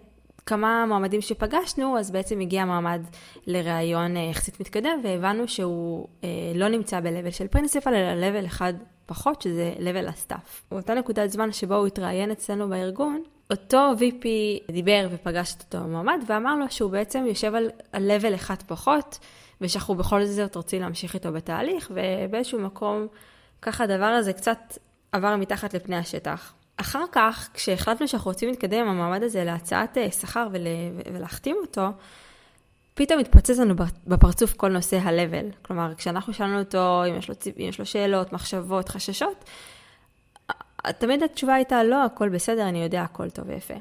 כמה 0.47 0.87
מועמדים 0.87 1.21
שפגשנו, 1.21 1.99
אז 1.99 2.11
בעצם 2.11 2.40
הגיע 2.40 2.64
מועמד 2.64 3.02
לראיון 3.47 4.16
יחסית 4.16 4.61
מתקדם, 4.61 5.00
והבנו 5.02 5.49
שהוא 5.49 6.09
לא 6.55 6.69
נמצא 6.69 7.00
ב-level 7.00 7.31
של 7.31 7.47
principal, 7.47 7.95
אלא 7.95 8.26
level 8.26 8.47
אחד 8.47 8.75
פחות, 9.07 9.43
שזה 9.43 9.73
level 9.78 10.09
ה 10.09 10.16
staff. 10.16 10.62
באותה 10.71 10.95
נקודת 10.95 11.31
זמן 11.31 11.52
שבו 11.52 11.75
הוא 11.75 11.87
התראיין 11.87 12.31
אצלנו 12.31 12.69
בארגון, 12.69 13.23
אותו 13.50 13.93
VP 13.99 14.26
דיבר 14.73 15.09
ופגש 15.11 15.55
את 15.55 15.75
אותו 15.75 15.87
מועמד 15.88 16.25
ואמר 16.26 16.57
לו 16.57 16.71
שהוא 16.71 16.90
בעצם 16.90 17.25
יושב 17.26 17.55
על, 17.55 17.71
על 17.93 18.11
level 18.11 18.35
אחד 18.35 18.62
פחות, 18.66 19.19
ושאנחנו 19.61 19.95
בכל 19.95 20.25
זאת 20.25 20.57
רוצים 20.57 20.81
להמשיך 20.81 21.14
איתו 21.14 21.33
בתהליך, 21.33 21.93
ובאיזשהו 21.95 22.61
מקום 22.61 23.07
ככה 23.62 23.85
הדבר 23.85 24.05
הזה 24.05 24.33
קצת 24.33 24.59
עבר 25.12 25.37
מתחת 25.37 25.75
לפני 25.75 25.97
השטח. 25.97 26.55
אחר 26.76 27.04
כך, 27.12 27.49
כשהחלטנו 27.54 28.09
שאנחנו 28.09 28.30
רוצים 28.30 28.49
להתקדם 28.49 28.80
עם 28.80 28.88
המעמד 28.88 29.23
הזה 29.23 29.45
להצעת 29.45 29.99
אה, 29.99 30.11
שכר 30.11 30.49
ול... 30.52 30.66
ולהחתים 31.12 31.56
אותו, 31.62 31.88
פתאום 32.95 33.21
התפוצץ 33.21 33.59
לנו 33.59 33.75
בפרצוף 34.06 34.52
כל 34.52 34.68
נושא 34.68 34.97
ה-level. 34.97 35.66
כלומר, 35.66 35.95
כשאנחנו 35.95 36.33
שאלנו 36.33 36.59
אותו 36.59 37.02
אם 37.09 37.16
יש 37.16 37.28
לו, 37.28 37.35
אם 37.47 37.68
יש 37.68 37.78
לו 37.78 37.87
שאלות, 37.87 38.33
מחשבות, 38.33 38.88
חששות, 38.88 39.45
תמיד 40.99 41.23
התשובה 41.23 41.54
הייתה, 41.54 41.85
לא, 41.85 42.04
הכל 42.04 42.28
בסדר, 42.28 42.68
אני 42.68 42.83
יודע, 42.83 43.02
הכל 43.02 43.30
טוב 43.30 43.45
ויפה. 43.49 43.75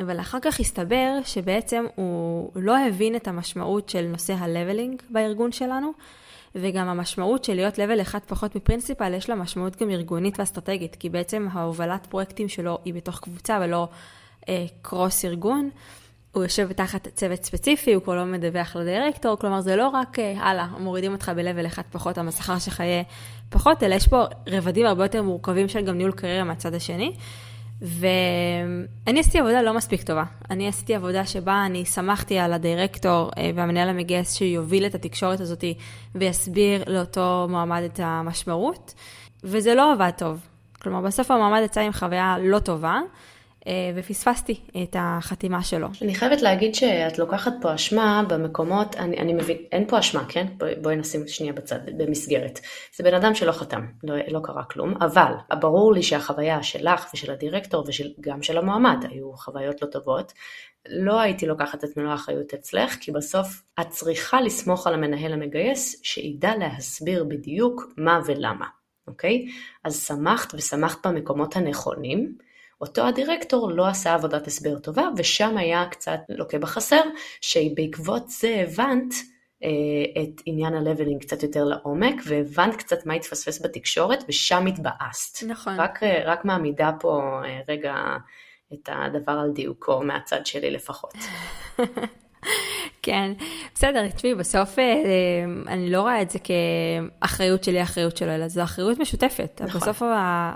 אבל 0.00 0.20
אחר 0.20 0.38
כך 0.42 0.60
הסתבר 0.60 1.18
שבעצם 1.24 1.84
הוא 1.94 2.50
לא 2.56 2.86
הבין 2.86 3.16
את 3.16 3.28
המשמעות 3.28 3.88
של 3.88 4.02
נושא 4.02 4.32
ה-leveling 4.32 5.02
בארגון 5.10 5.52
שלנו, 5.52 5.92
וגם 6.54 6.88
המשמעות 6.88 7.44
של 7.44 7.54
להיות 7.54 7.78
level 7.78 8.02
אחד 8.02 8.18
פחות 8.26 8.56
מפרינסיפל, 8.56 9.14
יש 9.14 9.28
לה 9.28 9.34
משמעות 9.34 9.82
גם 9.82 9.90
ארגונית 9.90 10.38
ואסטרטגית, 10.38 10.96
כי 10.96 11.08
בעצם 11.08 11.48
ההובלת 11.52 12.06
פרויקטים 12.06 12.48
שלו 12.48 12.78
היא 12.84 12.94
בתוך 12.94 13.20
קבוצה 13.20 13.58
ולא 13.62 13.88
אה, 14.48 14.64
קרוס 14.82 15.24
ארגון. 15.24 15.70
הוא 16.32 16.42
יושב 16.42 16.72
תחת 16.72 17.08
צוות 17.08 17.44
ספציפי, 17.44 17.94
הוא 17.94 18.02
כבר 18.02 18.14
לא 18.16 18.24
מדווח 18.24 18.76
לדירקטור, 18.76 19.36
כלומר 19.38 19.60
זה 19.60 19.76
לא 19.76 19.88
רק, 19.88 20.18
אה, 20.18 20.34
הלאה, 20.40 20.66
מורידים 20.66 21.12
אותך 21.12 21.32
ב-level 21.36 21.66
אחד 21.66 21.82
פחות, 21.92 22.18
השכר 22.18 22.58
שלך 22.58 22.80
יהיה 22.80 23.02
פחות, 23.50 23.82
אלא 23.82 23.94
יש 23.94 24.08
פה 24.08 24.24
רבדים 24.46 24.86
הרבה 24.86 25.04
יותר 25.04 25.22
מורכבים 25.22 25.68
של 25.68 25.84
גם 25.84 25.96
ניהול 25.96 26.12
קריירה 26.12 26.44
מהצד 26.44 26.74
השני. 26.74 27.12
ואני 27.82 29.20
עשיתי 29.20 29.38
עבודה 29.38 29.62
לא 29.62 29.74
מספיק 29.74 30.02
טובה. 30.02 30.24
אני 30.50 30.68
עשיתי 30.68 30.94
עבודה 30.94 31.26
שבה 31.26 31.66
אני 31.66 31.84
שמחתי 31.84 32.38
על 32.38 32.52
הדירקטור 32.52 33.30
אה, 33.38 33.50
והמנהל 33.54 33.88
המגייס 33.88 34.34
שיוביל 34.34 34.86
את 34.86 34.94
התקשורת 34.94 35.40
הזאת 35.40 35.64
ויסביר 36.14 36.84
לאותו 36.86 37.46
מועמד 37.50 37.82
את 37.82 38.00
המשמעות, 38.02 38.94
וזה 39.44 39.74
לא 39.74 39.92
עבד 39.92 40.10
טוב. 40.18 40.46
כלומר, 40.82 41.00
בסוף 41.00 41.30
המועמד 41.30 41.60
יצא 41.64 41.80
עם 41.80 41.92
חוויה 41.92 42.36
לא 42.40 42.58
טובה. 42.58 43.00
אה, 43.66 43.72
ופספסתי 43.94 44.60
את 44.82 44.96
החתימה 44.98 45.62
שלו. 45.62 45.88
אני 46.02 46.14
חייבת 46.14 46.42
להגיד 46.42 46.74
שאת 46.74 47.18
לוקחת 47.18 47.52
פה 47.60 47.74
אשמה 47.74 48.22
במקומות, 48.28 48.96
אני, 48.96 49.18
אני 49.18 49.32
מבין, 49.32 49.56
אין 49.72 49.88
פה 49.88 49.98
אשמה, 49.98 50.24
כן? 50.28 50.46
בואי, 50.82 50.96
נשים 50.96 51.28
שנייה 51.28 51.52
בצד, 51.52 51.78
במסגרת. 51.96 52.60
זה 52.96 53.04
בן 53.04 53.14
אדם 53.14 53.34
שלא 53.34 53.52
חתם, 53.52 53.86
לא, 54.04 54.14
לא 54.28 54.40
קרה 54.42 54.64
כלום, 54.64 54.94
אבל 55.00 55.32
ברור 55.60 55.92
לי 55.92 56.02
שהחוויה 56.02 56.62
שלך 56.62 57.10
ושל 57.14 57.32
הדירקטור 57.32 57.84
וגם 58.18 58.42
של 58.42 58.58
המועמד 58.58 59.04
היו 59.10 59.32
חוויות 59.32 59.82
לא 59.82 59.86
טובות. 59.86 60.32
לא 60.88 61.20
הייתי 61.20 61.46
לוקחת 61.46 61.84
את 61.84 61.96
מלוא 61.96 62.10
האחריות 62.10 62.54
אצלך, 62.54 62.96
כי 63.00 63.12
בסוף 63.12 63.62
את 63.80 63.88
צריכה 63.88 64.40
לסמוך 64.40 64.86
על 64.86 64.94
המנהל 64.94 65.32
המגייס 65.32 66.00
שידע 66.02 66.56
להסביר 66.56 67.24
בדיוק 67.24 67.82
מה 67.96 68.20
ולמה, 68.26 68.66
אוקיי? 69.06 69.46
אז 69.84 70.06
שמחת 70.06 70.54
ושמחת 70.54 71.06
במקומות 71.06 71.56
הנכונים. 71.56 72.36
אותו 72.82 73.06
הדירקטור 73.06 73.70
לא 73.72 73.86
עשה 73.86 74.14
עבודת 74.14 74.46
הסבר 74.46 74.78
טובה, 74.78 75.08
ושם 75.16 75.56
היה 75.56 75.86
קצת 75.90 76.20
לוקה 76.28 76.58
בחסר, 76.58 77.00
שבעקבות 77.40 78.28
זה 78.28 78.64
הבנת 78.66 79.14
אה, 79.64 80.22
את 80.22 80.40
עניין 80.46 80.74
הלבלינג 80.74 81.20
קצת 81.22 81.42
יותר 81.42 81.64
לעומק, 81.64 82.14
והבנת 82.26 82.76
קצת 82.76 83.06
מה 83.06 83.14
התפספס 83.14 83.64
בתקשורת, 83.64 84.24
ושם 84.28 84.66
התבאסת. 84.66 85.42
נכון. 85.48 85.80
רק, 85.80 86.02
אה, 86.02 86.22
רק 86.24 86.44
מעמידה 86.44 86.90
פה 87.00 87.40
אה, 87.44 87.60
רגע 87.68 87.94
את 88.72 88.88
הדבר 88.92 89.32
על 89.32 89.50
דיוקו, 89.50 90.02
מהצד 90.02 90.46
שלי 90.46 90.70
לפחות. 90.70 91.14
כן, 93.02 93.32
בסדר, 93.74 94.08
תשמעי, 94.08 94.34
בסוף 94.34 94.78
אה, 94.78 94.84
אני 95.66 95.90
לא 95.90 96.00
רואה 96.00 96.22
את 96.22 96.30
זה 96.30 96.38
כאחריות 96.38 97.64
שלי, 97.64 97.82
אחריות 97.82 98.16
שלו, 98.16 98.30
אלא 98.30 98.48
זו 98.48 98.62
אחריות 98.62 98.98
משותפת. 98.98 99.60
נכון. 99.64 99.80
בסוף 99.80 100.02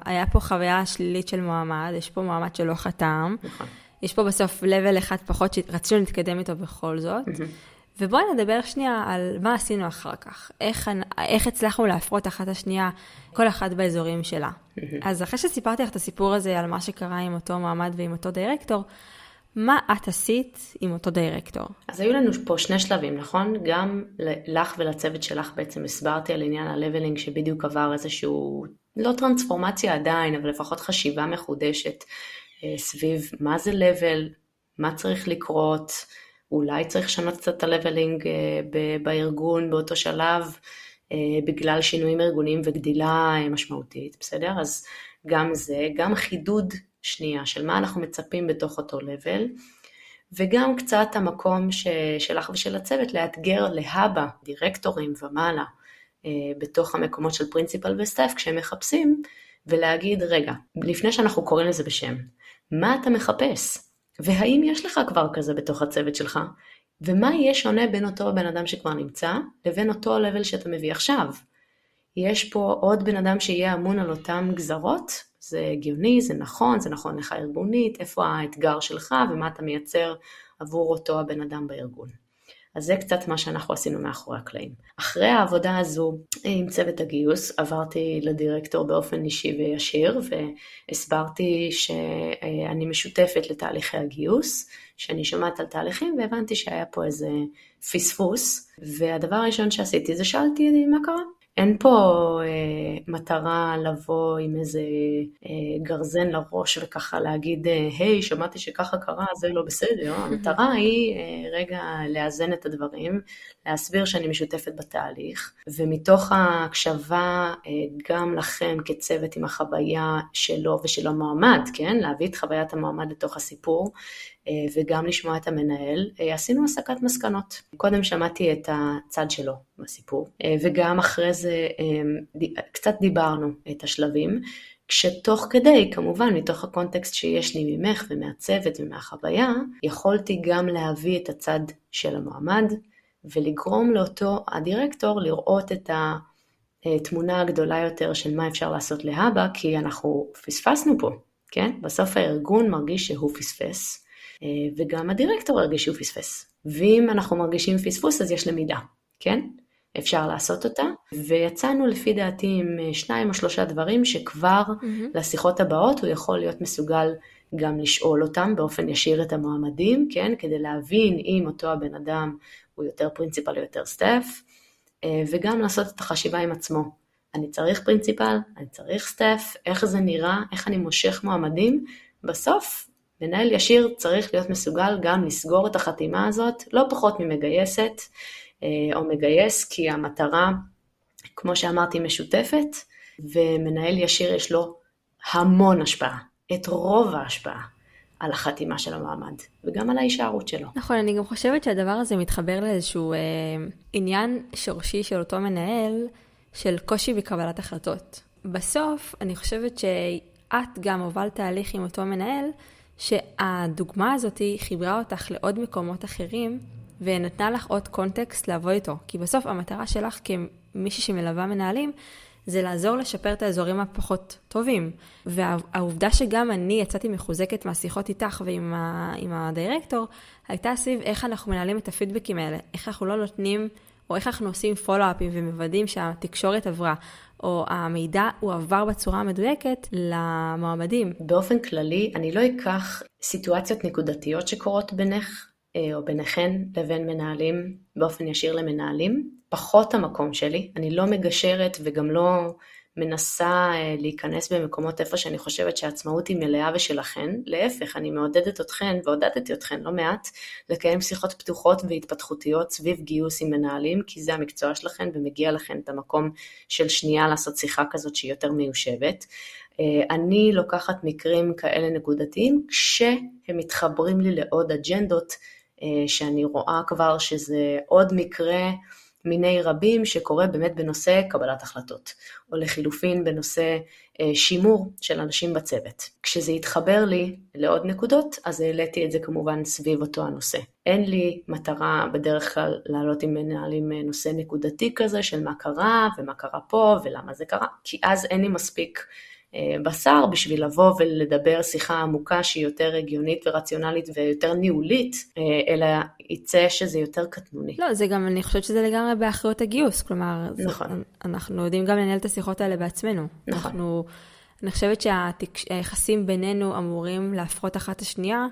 היה 0.05 0.27
פה 0.27 0.41
חוויה 0.41 0.87
שלילית 0.87 1.29
של 1.29 1.41
מועמד, 1.41 1.93
יש 1.97 2.11
פה 2.11 2.23
מועמד 2.23 2.57
שלא 2.57 2.75
חתם. 2.75 3.37
נכון. 3.43 3.67
יש 4.03 4.15
פה 4.15 4.25
בסוף 4.25 4.63
level 4.63 4.99
אחד 4.99 5.17
פחות 5.27 5.55
שרצינו 5.55 6.01
להתקדם 6.01 6.39
איתו 6.39 6.57
בכל 6.57 6.99
זאת. 6.99 7.25
ובואי 8.01 8.23
נדבר 8.35 8.61
שנייה 8.63 9.05
על 9.07 9.39
מה 9.41 9.55
עשינו 9.55 9.89
אחר 9.89 10.17
כך. 10.17 10.51
איך, 10.61 10.91
איך 11.19 11.47
הצלחנו 11.47 11.87
להפרות 11.87 12.27
אחת 12.27 12.49
השנייה, 12.49 12.91
כל 13.33 13.49
אחת 13.49 13.73
באזורים 13.73 14.25
שלה. 14.25 14.51
אז 15.03 15.23
אחרי 15.23 15.39
שסיפרתי 15.39 15.83
לך 15.83 15.91
את 15.91 15.97
הסיפור 15.97 16.35
הזה 16.35 16.59
על 16.59 16.67
מה 16.67 16.81
שקרה 16.81 17.19
עם 17.19 17.35
אותו 17.35 17.59
מועמד 17.59 17.93
ועם 17.97 18.13
אותו 18.13 18.31
דירקטור, 18.31 18.85
מה 19.57 19.79
את 19.93 20.09
עשית 20.09 20.75
עם 20.81 20.93
אותו 20.93 21.11
דירקטור? 21.11 21.67
אז 21.89 22.01
היו 22.01 22.13
לנו 22.13 22.31
פה 22.47 22.59
שני 22.59 22.79
שלבים, 22.79 23.17
נכון? 23.17 23.55
גם 23.65 24.05
לך 24.47 24.75
ולצוות 24.79 25.23
שלך 25.23 25.53
בעצם 25.55 25.85
הסברתי 25.85 26.33
על 26.33 26.43
עניין 26.43 26.67
הלבלינג 26.67 27.19
שבדיוק 27.19 27.65
עבר 27.65 27.93
איזשהו, 27.93 28.65
לא 28.97 29.13
טרנספורמציה 29.19 29.95
עדיין, 29.95 30.35
אבל 30.35 30.49
לפחות 30.51 30.81
חשיבה 30.81 31.27
מחודשת 31.27 32.05
אה, 32.65 32.79
סביב 32.79 33.31
מה 33.41 33.59
זה 33.59 33.73
לבל, 33.73 34.29
מה 34.79 34.95
צריך 34.95 35.29
לקרות, 35.29 35.93
אולי 36.53 36.85
צריך 36.85 37.07
לשנות 37.07 37.37
קצת 37.37 37.57
את 37.57 37.63
הלבלינג 37.63 38.27
אה, 38.27 38.99
בארגון 39.03 39.71
באותו 39.71 39.97
שלב, 39.97 40.59
אה, 41.13 41.17
בגלל 41.47 41.83
שינויים 41.83 42.21
ארגוניים 42.21 42.61
וגדילה 42.65 43.37
משמעותית, 43.51 44.17
בסדר? 44.21 44.53
אז 44.61 44.87
גם 45.27 45.55
זה, 45.55 45.89
גם 45.97 46.15
חידוד 46.15 46.75
שנייה 47.07 47.47
של 47.47 47.67
מה 47.67 47.79
אנחנו 47.79 48.01
מצפים 48.01 48.47
בתוך 48.47 48.79
אותו 48.79 48.99
level, 48.99 49.61
וגם 50.33 50.77
קצת 50.77 51.09
המקום 51.15 51.73
ש, 51.73 51.87
שלך 52.19 52.51
ושל 52.51 52.77
הצוות 52.77 53.15
לאתגר 53.15 53.69
להבא, 53.73 54.27
דירקטורים 54.45 55.13
ומעלה, 55.23 55.65
אה, 56.27 56.31
בתוך 56.59 56.95
המקומות 56.95 57.35
של 57.35 57.51
principal 57.51 58.01
ו 58.01 58.06
staff 58.06 58.35
כשהם 58.35 58.57
מחפשים, 58.57 59.23
ולהגיד, 59.67 60.23
רגע, 60.23 60.53
לפני 60.77 61.13
שאנחנו 61.13 61.45
קוראים 61.45 61.69
לזה 61.69 61.85
בשם, 61.85 62.15
מה 62.71 62.97
אתה 63.01 63.11
מחפש? 63.11 63.79
והאם 64.21 64.63
יש 64.65 64.87
לך 64.87 65.01
כבר 65.09 65.29
כזה 65.33 65.55
בתוך 65.55 65.83
הצוות 65.83 66.15
שלך? 66.15 66.39
ומה 67.01 67.35
יהיה 67.35 67.55
שונה 67.55 67.87
בין 67.87 68.05
אותו 68.05 68.35
בן 68.35 68.47
אדם 68.47 68.67
שכבר 68.67 68.95
נמצא, 68.95 69.33
לבין 69.67 69.89
אותו 69.89 70.19
level 70.19 70.45
שאתה 70.45 70.69
מביא 70.69 70.93
עכשיו? 70.93 71.27
יש 72.17 72.45
פה 72.45 72.79
עוד 72.81 73.05
בן 73.05 73.17
אדם 73.17 73.41
שיהיה 73.41 73.75
אמון 73.75 73.99
על 73.99 74.11
אותם 74.11 74.51
גזרות, 74.55 75.13
זה 75.49 75.69
הגיוני, 75.73 76.21
זה 76.21 76.35
נכון, 76.35 76.81
זה 76.81 76.91
נכון 76.91 77.19
לך 77.19 77.33
ארגונית, 77.33 78.01
איפה 78.01 78.27
האתגר 78.27 78.81
שלך 78.81 79.15
ומה 79.31 79.49
אתה 79.49 79.63
מייצר 79.63 80.15
עבור 80.59 80.91
אותו 80.91 81.21
הבן 81.21 81.41
אדם 81.41 81.67
בארגון. 81.67 82.09
אז 82.75 82.85
זה 82.85 82.97
קצת 82.97 83.29
מה 83.29 83.39
שאנחנו 83.39 83.75
עשינו 83.75 83.99
מאחורי 83.99 84.39
הקלעים. 84.39 84.73
אחרי 84.97 85.27
העבודה 85.27 85.79
הזו 85.79 86.19
עם 86.45 86.69
צוות 86.69 87.01
הגיוס 87.01 87.59
עברתי 87.59 88.21
לדירקטור 88.23 88.87
באופן 88.87 89.25
אישי 89.25 89.57
וישיר 89.59 90.21
והסברתי 90.89 91.73
שאני 91.73 92.87
משותפת 92.87 93.51
לתהליכי 93.51 93.97
הגיוס, 93.97 94.71
שאני 94.97 95.25
שומעת 95.25 95.61
על 95.61 95.67
תהליכים 95.67 96.17
והבנתי 96.19 96.57
שהיה 96.57 96.87
פה 96.87 97.05
איזה 97.05 97.29
פספוס 97.93 98.73
והדבר 98.99 99.37
הראשון 99.37 99.71
שעשיתי 99.71 100.17
זה 100.17 100.25
שאלתי 100.25 100.87
מה 100.87 100.99
קרה. 101.05 101.23
אין 101.57 101.77
פה 101.81 102.41
אה, 102.45 102.99
מטרה 103.09 103.77
לבוא 103.77 104.39
עם 104.39 104.57
איזה 104.57 104.81
אה, 105.47 105.51
גרזן 105.83 106.29
לראש 106.29 106.79
וככה 106.79 107.21
להגיד, 107.21 107.67
אה, 107.67 107.89
היי, 107.99 108.23
שמעתי 108.23 108.59
שככה 108.59 108.97
קרה, 108.99 109.27
זה 109.41 109.49
לא 109.49 109.63
בסדר. 109.63 110.15
המטרה 110.15 110.73
היא 110.73 111.17
אה, 111.17 111.59
רגע 111.59 111.83
לאזן 112.09 112.53
את 112.53 112.67
הדברים, 112.67 113.21
להסביר 113.67 114.05
שאני 114.05 114.29
משותפת 114.29 114.73
בתהליך, 114.77 115.53
ומתוך 115.79 116.33
ההקשבה 116.33 117.55
אה, 117.67 117.73
גם 118.11 118.35
לכם 118.35 118.77
כצוות 118.85 119.37
עם 119.37 119.45
החוויה 119.45 120.21
שלו 120.33 120.81
ושל 120.85 121.07
המועמד, 121.07 121.61
כן? 121.75 121.97
להביא 121.97 122.29
את 122.29 122.37
חוויית 122.37 122.73
המועמד 122.73 123.11
לתוך 123.11 123.37
הסיפור. 123.37 123.93
וגם 124.75 125.07
לשמוע 125.07 125.37
את 125.37 125.49
המנהל, 125.49 126.11
עשינו 126.19 126.65
הסקת 126.65 126.97
מסקנות. 127.03 127.63
קודם 127.77 128.05
שמעתי 128.05 128.53
את 128.53 128.69
הצד 128.73 129.31
שלו 129.31 129.53
בסיפור, 129.79 130.29
וגם 130.63 130.99
אחרי 130.99 131.35
זה 131.35 131.69
קצת 132.73 132.95
דיברנו 133.01 133.49
את 133.71 133.85
השלבים, 133.85 134.41
כשתוך 134.89 135.47
כדי, 135.51 135.91
כמובן, 135.95 136.35
מתוך 136.35 136.65
הקונטקסט 136.65 137.15
שיש 137.15 137.57
לי 137.57 137.77
ממך 137.77 138.07
ומהצוות 138.11 138.81
ומהחוויה, 138.81 139.53
יכולתי 139.83 140.41
גם 140.45 140.69
להביא 140.69 141.19
את 141.19 141.29
הצד 141.29 141.61
של 141.91 142.17
המועמד 142.17 142.73
ולגרום 143.25 143.95
לאותו 143.95 144.45
הדירקטור 144.49 145.21
לראות 145.21 145.73
את 145.73 145.91
התמונה 146.85 147.41
הגדולה 147.41 147.79
יותר 147.79 148.13
של 148.13 148.37
מה 148.37 148.49
אפשר 148.49 148.71
לעשות 148.71 149.05
להבא, 149.05 149.47
כי 149.55 149.79
אנחנו 149.79 150.27
פספסנו 150.47 150.99
פה, 150.99 151.11
כן? 151.51 151.71
בסוף 151.81 152.17
הארגון 152.17 152.71
מרגיש 152.71 153.07
שהוא 153.07 153.35
פספס, 153.35 154.03
אה, 154.03 154.06
וגם 154.77 155.11
הדירקטור 155.11 155.61
הרגיש 155.61 155.85
שהוא 155.85 155.97
פספס. 155.97 156.47
ואם 156.65 157.11
אנחנו 157.11 157.37
מרגישים 157.37 157.79
פספוס 157.79 158.23
אז 158.23 158.31
יש 158.31 158.49
למידה, 158.49 158.79
כן? 159.21 159.41
אפשר 159.99 160.27
לעשות 160.27 160.65
אותה, 160.65 160.83
ויצאנו 161.13 161.87
לפי 161.87 162.13
דעתי 162.13 162.47
עם 162.47 162.77
אה, 162.81 162.95
שניים 162.95 163.29
או 163.29 163.35
שלושה 163.35 163.65
דברים 163.65 164.05
שכבר 164.05 164.63
mm-hmm. 164.67 164.85
לשיחות 165.15 165.61
הבאות 165.61 166.01
הוא 166.01 166.09
יכול 166.09 166.39
להיות 166.39 166.61
מסוגל 166.61 167.13
גם 167.57 167.79
לשאול 167.79 168.23
אותם 168.23 168.57
באופן 168.57 168.89
ישיר 168.89 169.23
את 169.23 169.33
המועמדים, 169.33 170.09
כן, 170.13 170.33
כדי 170.39 170.59
להבין 170.59 171.19
אם 171.19 171.45
אותו 171.47 171.73
הבן 171.73 171.95
אדם 171.95 172.37
הוא 172.75 172.85
יותר 172.85 173.09
principal 173.15 173.57
או 173.57 173.63
יותר 173.63 173.85
staff, 173.85 174.25
אה, 175.05 175.23
וגם 175.31 175.61
לעשות 175.61 175.87
את 175.95 176.01
החשיבה 176.01 176.39
עם 176.39 176.53
עצמו. 176.53 176.85
אני 177.35 177.51
צריך 177.51 177.85
principal, 177.85 178.39
אני 178.57 178.67
צריך 178.67 179.07
staff, 179.07 179.57
איך 179.67 179.85
זה 179.85 180.01
נראה, 180.01 180.39
איך 180.53 180.69
אני 180.69 180.77
מושך 180.77 181.25
מועמדים, 181.25 181.85
בסוף 182.25 182.89
מנהל 183.21 183.53
ישיר 183.53 183.95
צריך 183.97 184.35
להיות 184.35 184.51
מסוגל 184.51 184.99
גם 185.03 185.25
לסגור 185.25 185.67
את 185.67 185.77
החתימה 185.77 186.27
הזאת, 186.27 186.63
לא 186.73 186.85
פחות 186.91 187.21
ממגייסת, 187.21 188.03
אה, 188.63 188.69
או 188.95 189.05
מגייס, 189.05 189.65
כי 189.65 189.91
המטרה, 189.91 190.53
כמו 191.37 191.57
שאמרתי, 191.57 192.01
משותפת, 192.01 192.77
ומנהל 193.35 193.99
ישיר 193.99 194.35
יש 194.35 194.53
לו 194.53 194.79
המון 195.33 195.83
השפעה, 195.83 196.19
את 196.55 196.67
רוב 196.67 197.15
ההשפעה. 197.15 197.77
על 198.21 198.33
החתימה 198.33 198.79
של 198.79 198.95
המועמד, 198.95 199.35
וגם 199.65 199.91
על 199.91 199.99
ההישארות 199.99 200.49
שלו. 200.49 200.69
נכון, 200.75 200.97
אני 200.97 201.15
גם 201.15 201.25
חושבת 201.25 201.65
שהדבר 201.65 201.91
הזה 201.91 202.17
מתחבר 202.17 202.61
לאיזשהו 202.61 203.13
אה, 203.13 203.19
עניין 203.93 204.43
שורשי 204.55 205.03
של 205.03 205.19
אותו 205.19 205.41
מנהל, 205.41 206.07
של 206.53 206.79
קושי 206.79 207.15
בקבלת 207.15 207.59
החלטות. 207.59 208.23
בסוף, 208.45 209.15
אני 209.21 209.37
חושבת 209.37 209.79
שאת 209.79 210.79
גם 210.81 211.01
הובלת 211.01 211.35
תהליך 211.35 211.75
עם 211.75 211.83
אותו 211.83 212.05
מנהל, 212.05 212.45
שהדוגמה 212.99 214.13
הזאת 214.13 214.41
חיברה 214.59 214.99
אותך 214.99 215.31
לעוד 215.31 215.59
מקומות 215.59 216.05
אחרים, 216.05 216.59
ונתנה 217.01 217.51
לך 217.51 217.67
עוד 217.67 217.89
קונטקסט 217.89 218.49
לעבוד 218.49 218.73
איתו. 218.73 218.97
כי 219.09 219.19
בסוף 219.19 219.47
המטרה 219.47 219.87
שלך 219.87 220.21
כמישהי 220.25 221.03
שמלווה 221.03 221.47
מנהלים, 221.47 221.93
זה 222.47 222.63
לעזור 222.63 222.97
לשפר 222.97 223.33
את 223.33 223.43
האזורים 223.43 223.81
הפחות 223.81 224.39
טובים. 224.49 224.91
והעובדה 225.27 226.11
שגם 226.11 226.51
אני 226.51 226.81
יצאתי 226.81 227.09
מחוזקת 227.09 227.67
מהשיחות 227.67 228.09
איתך 228.09 228.43
ועם 228.45 228.75
ה, 228.75 229.49
הדירקטור, 229.49 230.07
הייתה 230.49 230.73
סביב 230.77 231.01
איך 231.01 231.25
אנחנו 231.25 231.53
מנהלים 231.53 231.79
את 231.79 231.89
הפידבקים 231.89 232.39
האלה, 232.39 232.59
איך 232.75 232.89
אנחנו 232.89 233.07
לא 233.07 233.17
נותנים, 233.17 233.69
או 234.11 234.17
איך 234.17 234.27
אנחנו 234.27 234.47
עושים 234.47 234.75
פולו-אפים 234.75 235.31
ומוודאים 235.33 235.87
שהתקשורת 235.87 236.67
עברה, 236.67 236.95
או 237.43 237.65
המידע 237.69 238.29
הוא 238.41 238.53
עבר 238.53 238.85
בצורה 238.85 239.21
המדויקת 239.21 239.89
למועמדים. 239.93 241.13
באופן 241.21 241.59
כללי, 241.59 242.13
אני 242.15 242.33
לא 242.33 242.41
אקח 242.47 243.03
סיטואציות 243.23 243.85
נקודתיות 243.85 244.49
שקורות 244.49 244.93
בינך 244.93 245.47
אה, 245.77 245.95
או 245.95 246.05
ביניכן 246.05 246.63
לבין 246.77 247.07
מנהלים, 247.07 247.77
באופן 247.97 248.27
ישיר 248.27 248.55
למנהלים, 248.55 249.31
פחות 249.49 249.95
המקום 249.95 250.33
שלי, 250.35 250.73
אני 250.77 250.91
לא 250.91 251.07
מגשרת 251.07 251.77
וגם 251.83 252.11
לא 252.11 252.55
מנסה 252.97 253.71
אה, 253.75 253.97
להיכנס 253.99 254.53
במקומות 254.53 255.01
איפה 255.01 255.17
שאני 255.17 255.39
חושבת 255.39 255.77
שהעצמאות 255.77 256.29
היא 256.29 256.37
מלאה 256.37 256.71
ושלכן, 256.75 257.31
להפך, 257.47 257.97
אני 257.97 258.11
מעודדת 258.11 258.61
אתכן 258.61 258.97
ועודדתי 259.05 259.53
אתכן 259.53 259.81
לא 259.81 259.93
מעט 259.93 260.29
לקיים 260.71 261.01
שיחות 261.01 261.33
פתוחות 261.33 261.83
והתפתחותיות 261.89 262.73
סביב 262.73 263.01
גיוס 263.01 263.43
עם 263.43 263.51
מנהלים, 263.51 264.03
כי 264.07 264.23
זה 264.23 264.35
המקצוע 264.35 264.75
שלכן 264.75 265.09
ומגיע 265.15 265.53
לכן 265.53 265.79
את 265.85 265.89
המקום 265.89 266.31
של 266.69 266.89
שנייה 266.89 267.29
לעשות 267.29 267.57
שיחה 267.57 267.85
כזאת 267.91 268.17
שהיא 268.17 268.31
יותר 268.31 268.53
מיושבת. 268.53 269.27
אה, 269.81 270.15
אני 270.15 270.53
לוקחת 270.53 270.97
מקרים 271.03 271.55
כאלה 271.55 271.91
נקודתיים 271.91 272.67
כשהם 272.69 273.57
מתחברים 273.57 274.21
לי 274.21 274.35
לעוד 274.35 274.73
אג'נדות 274.73 275.33
אה, 275.83 276.09
שאני 276.09 276.45
רואה 276.45 276.81
כבר 276.87 277.19
שזה 277.19 277.79
עוד 277.87 278.13
מקרה 278.15 278.71
מיני 279.27 279.63
רבים 279.63 280.05
שקורה 280.05 280.47
באמת 280.47 280.75
בנושא 280.75 281.23
קבלת 281.31 281.63
החלטות, 281.63 282.15
או 282.53 282.57
לחילופין 282.57 283.25
בנושא 283.25 283.79
אה, 284.21 284.35
שימור 284.35 284.93
של 285.01 285.21
אנשים 285.21 285.53
בצוות. 285.53 286.11
כשזה 286.23 286.53
התחבר 286.53 287.05
לי 287.05 287.37
לעוד 287.55 287.87
נקודות, 287.87 288.39
אז 288.45 288.61
העליתי 288.61 289.05
את 289.05 289.13
זה 289.13 289.19
כמובן 289.19 289.65
סביב 289.65 290.01
אותו 290.01 290.27
הנושא. 290.27 290.59
אין 290.87 291.11
לי 291.11 291.43
מטרה 291.49 292.07
בדרך 292.13 292.55
כלל 292.55 292.81
לעלות 292.87 293.23
עם 293.23 293.35
מנהלים 293.35 293.93
אה, 293.93 294.03
נושא 294.03 294.29
נקודתי 294.35 294.93
כזה 294.95 295.23
של 295.23 295.45
מה 295.45 295.55
קרה 295.59 296.09
ומה 296.19 296.35
קרה 296.35 296.61
פה 296.69 296.97
ולמה 297.05 297.35
זה 297.35 297.45
קרה, 297.45 297.67
כי 297.85 298.01
אז 298.03 298.25
אין 298.25 298.41
לי 298.41 298.49
מספיק 298.49 299.07
בשר 299.83 300.27
בשביל 300.27 300.65
לבוא 300.65 300.93
ולדבר 300.99 301.63
שיחה 301.63 301.95
עמוקה 301.95 302.43
שהיא 302.43 302.65
יותר 302.65 302.95
הגיונית 302.97 303.45
ורציונלית 303.47 304.09
ויותר 304.15 304.55
ניהולית, 304.55 305.17
אה, 305.39 305.43
אלא 305.69 305.87
יצא 306.31 306.69
שזה 306.69 306.99
יותר 306.99 307.27
קטנוני. 307.27 307.77
לא, 307.79 307.95
זה 307.95 308.07
גם, 308.07 308.27
אני 308.27 308.43
חושבת 308.43 308.65
שזה 308.65 308.83
לגמרי 308.83 309.15
באחריות 309.15 309.61
הגיוס, 309.61 310.03
כלומר, 310.03 310.49
נכון. 310.59 310.89
זה, 310.89 310.95
אנחנו 311.25 311.65
יודעים 311.65 311.85
גם 311.85 311.97
לנהל 311.97 312.19
את 312.19 312.25
השיחות 312.25 312.61
האלה 312.61 312.77
בעצמנו. 312.77 313.27
נכון. 313.49 313.63
אנחנו, 313.71 314.05
אני 314.63 314.71
חושבת 314.71 315.01
שהיחסים 315.01 316.27
בינינו 316.27 316.79
אמורים 316.79 317.35
להפחות 317.35 317.77
אחת 317.77 318.01
השנייה, 318.01 318.47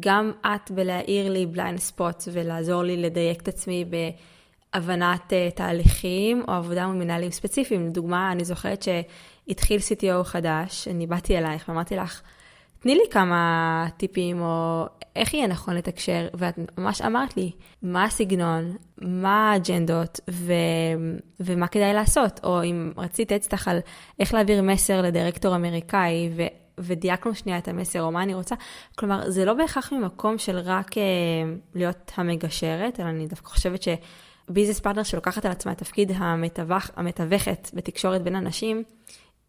גם 0.00 0.32
את 0.46 0.70
בלהעיר 0.70 1.32
לי 1.32 1.46
בליינד 1.46 1.78
ספוט 1.78 2.24
ולעזור 2.32 2.82
לי 2.82 2.96
לדייק 2.96 3.42
את 3.42 3.48
עצמי 3.48 3.84
ב... 3.90 3.96
הבנת 4.74 5.32
uh, 5.32 5.54
תהליכים 5.54 6.42
או 6.48 6.52
עבודה 6.52 6.86
מול 6.86 6.96
מנהלים 6.96 7.30
ספציפיים. 7.30 7.86
לדוגמה, 7.86 8.32
אני 8.32 8.44
זוכרת 8.44 8.82
שהתחיל 9.48 9.80
CTO 9.80 10.24
חדש, 10.24 10.88
אני 10.88 11.06
באתי 11.06 11.38
אלייך 11.38 11.68
ואמרתי 11.68 11.96
לך, 11.96 12.22
תני 12.78 12.94
לי 12.94 13.02
כמה 13.10 13.86
טיפים, 13.96 14.40
או 14.40 14.84
איך 15.16 15.34
יהיה 15.34 15.46
נכון 15.46 15.74
לתקשר, 15.74 16.28
ואת 16.34 16.58
ממש 16.78 17.02
אמרת 17.02 17.36
לי, 17.36 17.52
מה 17.82 18.04
הסגנון, 18.04 18.76
מה 18.98 19.52
האג'נדות, 19.52 20.20
ו... 20.30 20.52
ומה 21.40 21.66
כדאי 21.66 21.94
לעשות, 21.94 22.40
או 22.44 22.62
אם 22.62 22.92
רצית 22.96 23.32
אצטח 23.32 23.68
על 23.68 23.78
איך 24.20 24.34
להעביר 24.34 24.62
מסר 24.62 25.02
לדירקטור 25.02 25.56
אמריקאי, 25.56 26.30
ו... 26.36 26.42
ודייקנו 26.78 27.34
שנייה 27.34 27.58
את 27.58 27.68
המסר, 27.68 28.02
או 28.02 28.12
מה 28.12 28.22
אני 28.22 28.34
רוצה. 28.34 28.54
כלומר, 28.98 29.30
זה 29.30 29.44
לא 29.44 29.54
בהכרח 29.54 29.92
ממקום 29.92 30.38
של 30.38 30.58
רק 30.58 30.98
אה, 30.98 31.02
להיות 31.74 32.12
המגשרת, 32.16 33.00
אלא 33.00 33.08
אני 33.08 33.26
דווקא 33.26 33.48
חושבת 33.48 33.82
ש... 33.82 33.88
ביזנס 34.48 34.80
פרטנר 34.80 35.02
שלוקחת 35.02 35.44
על 35.44 35.52
עצמה 35.52 35.72
את 35.72 35.78
תפקיד 35.78 36.12
המתווכת 36.96 37.70
בתקשורת 37.74 38.22
בין 38.22 38.36
אנשים, 38.36 38.82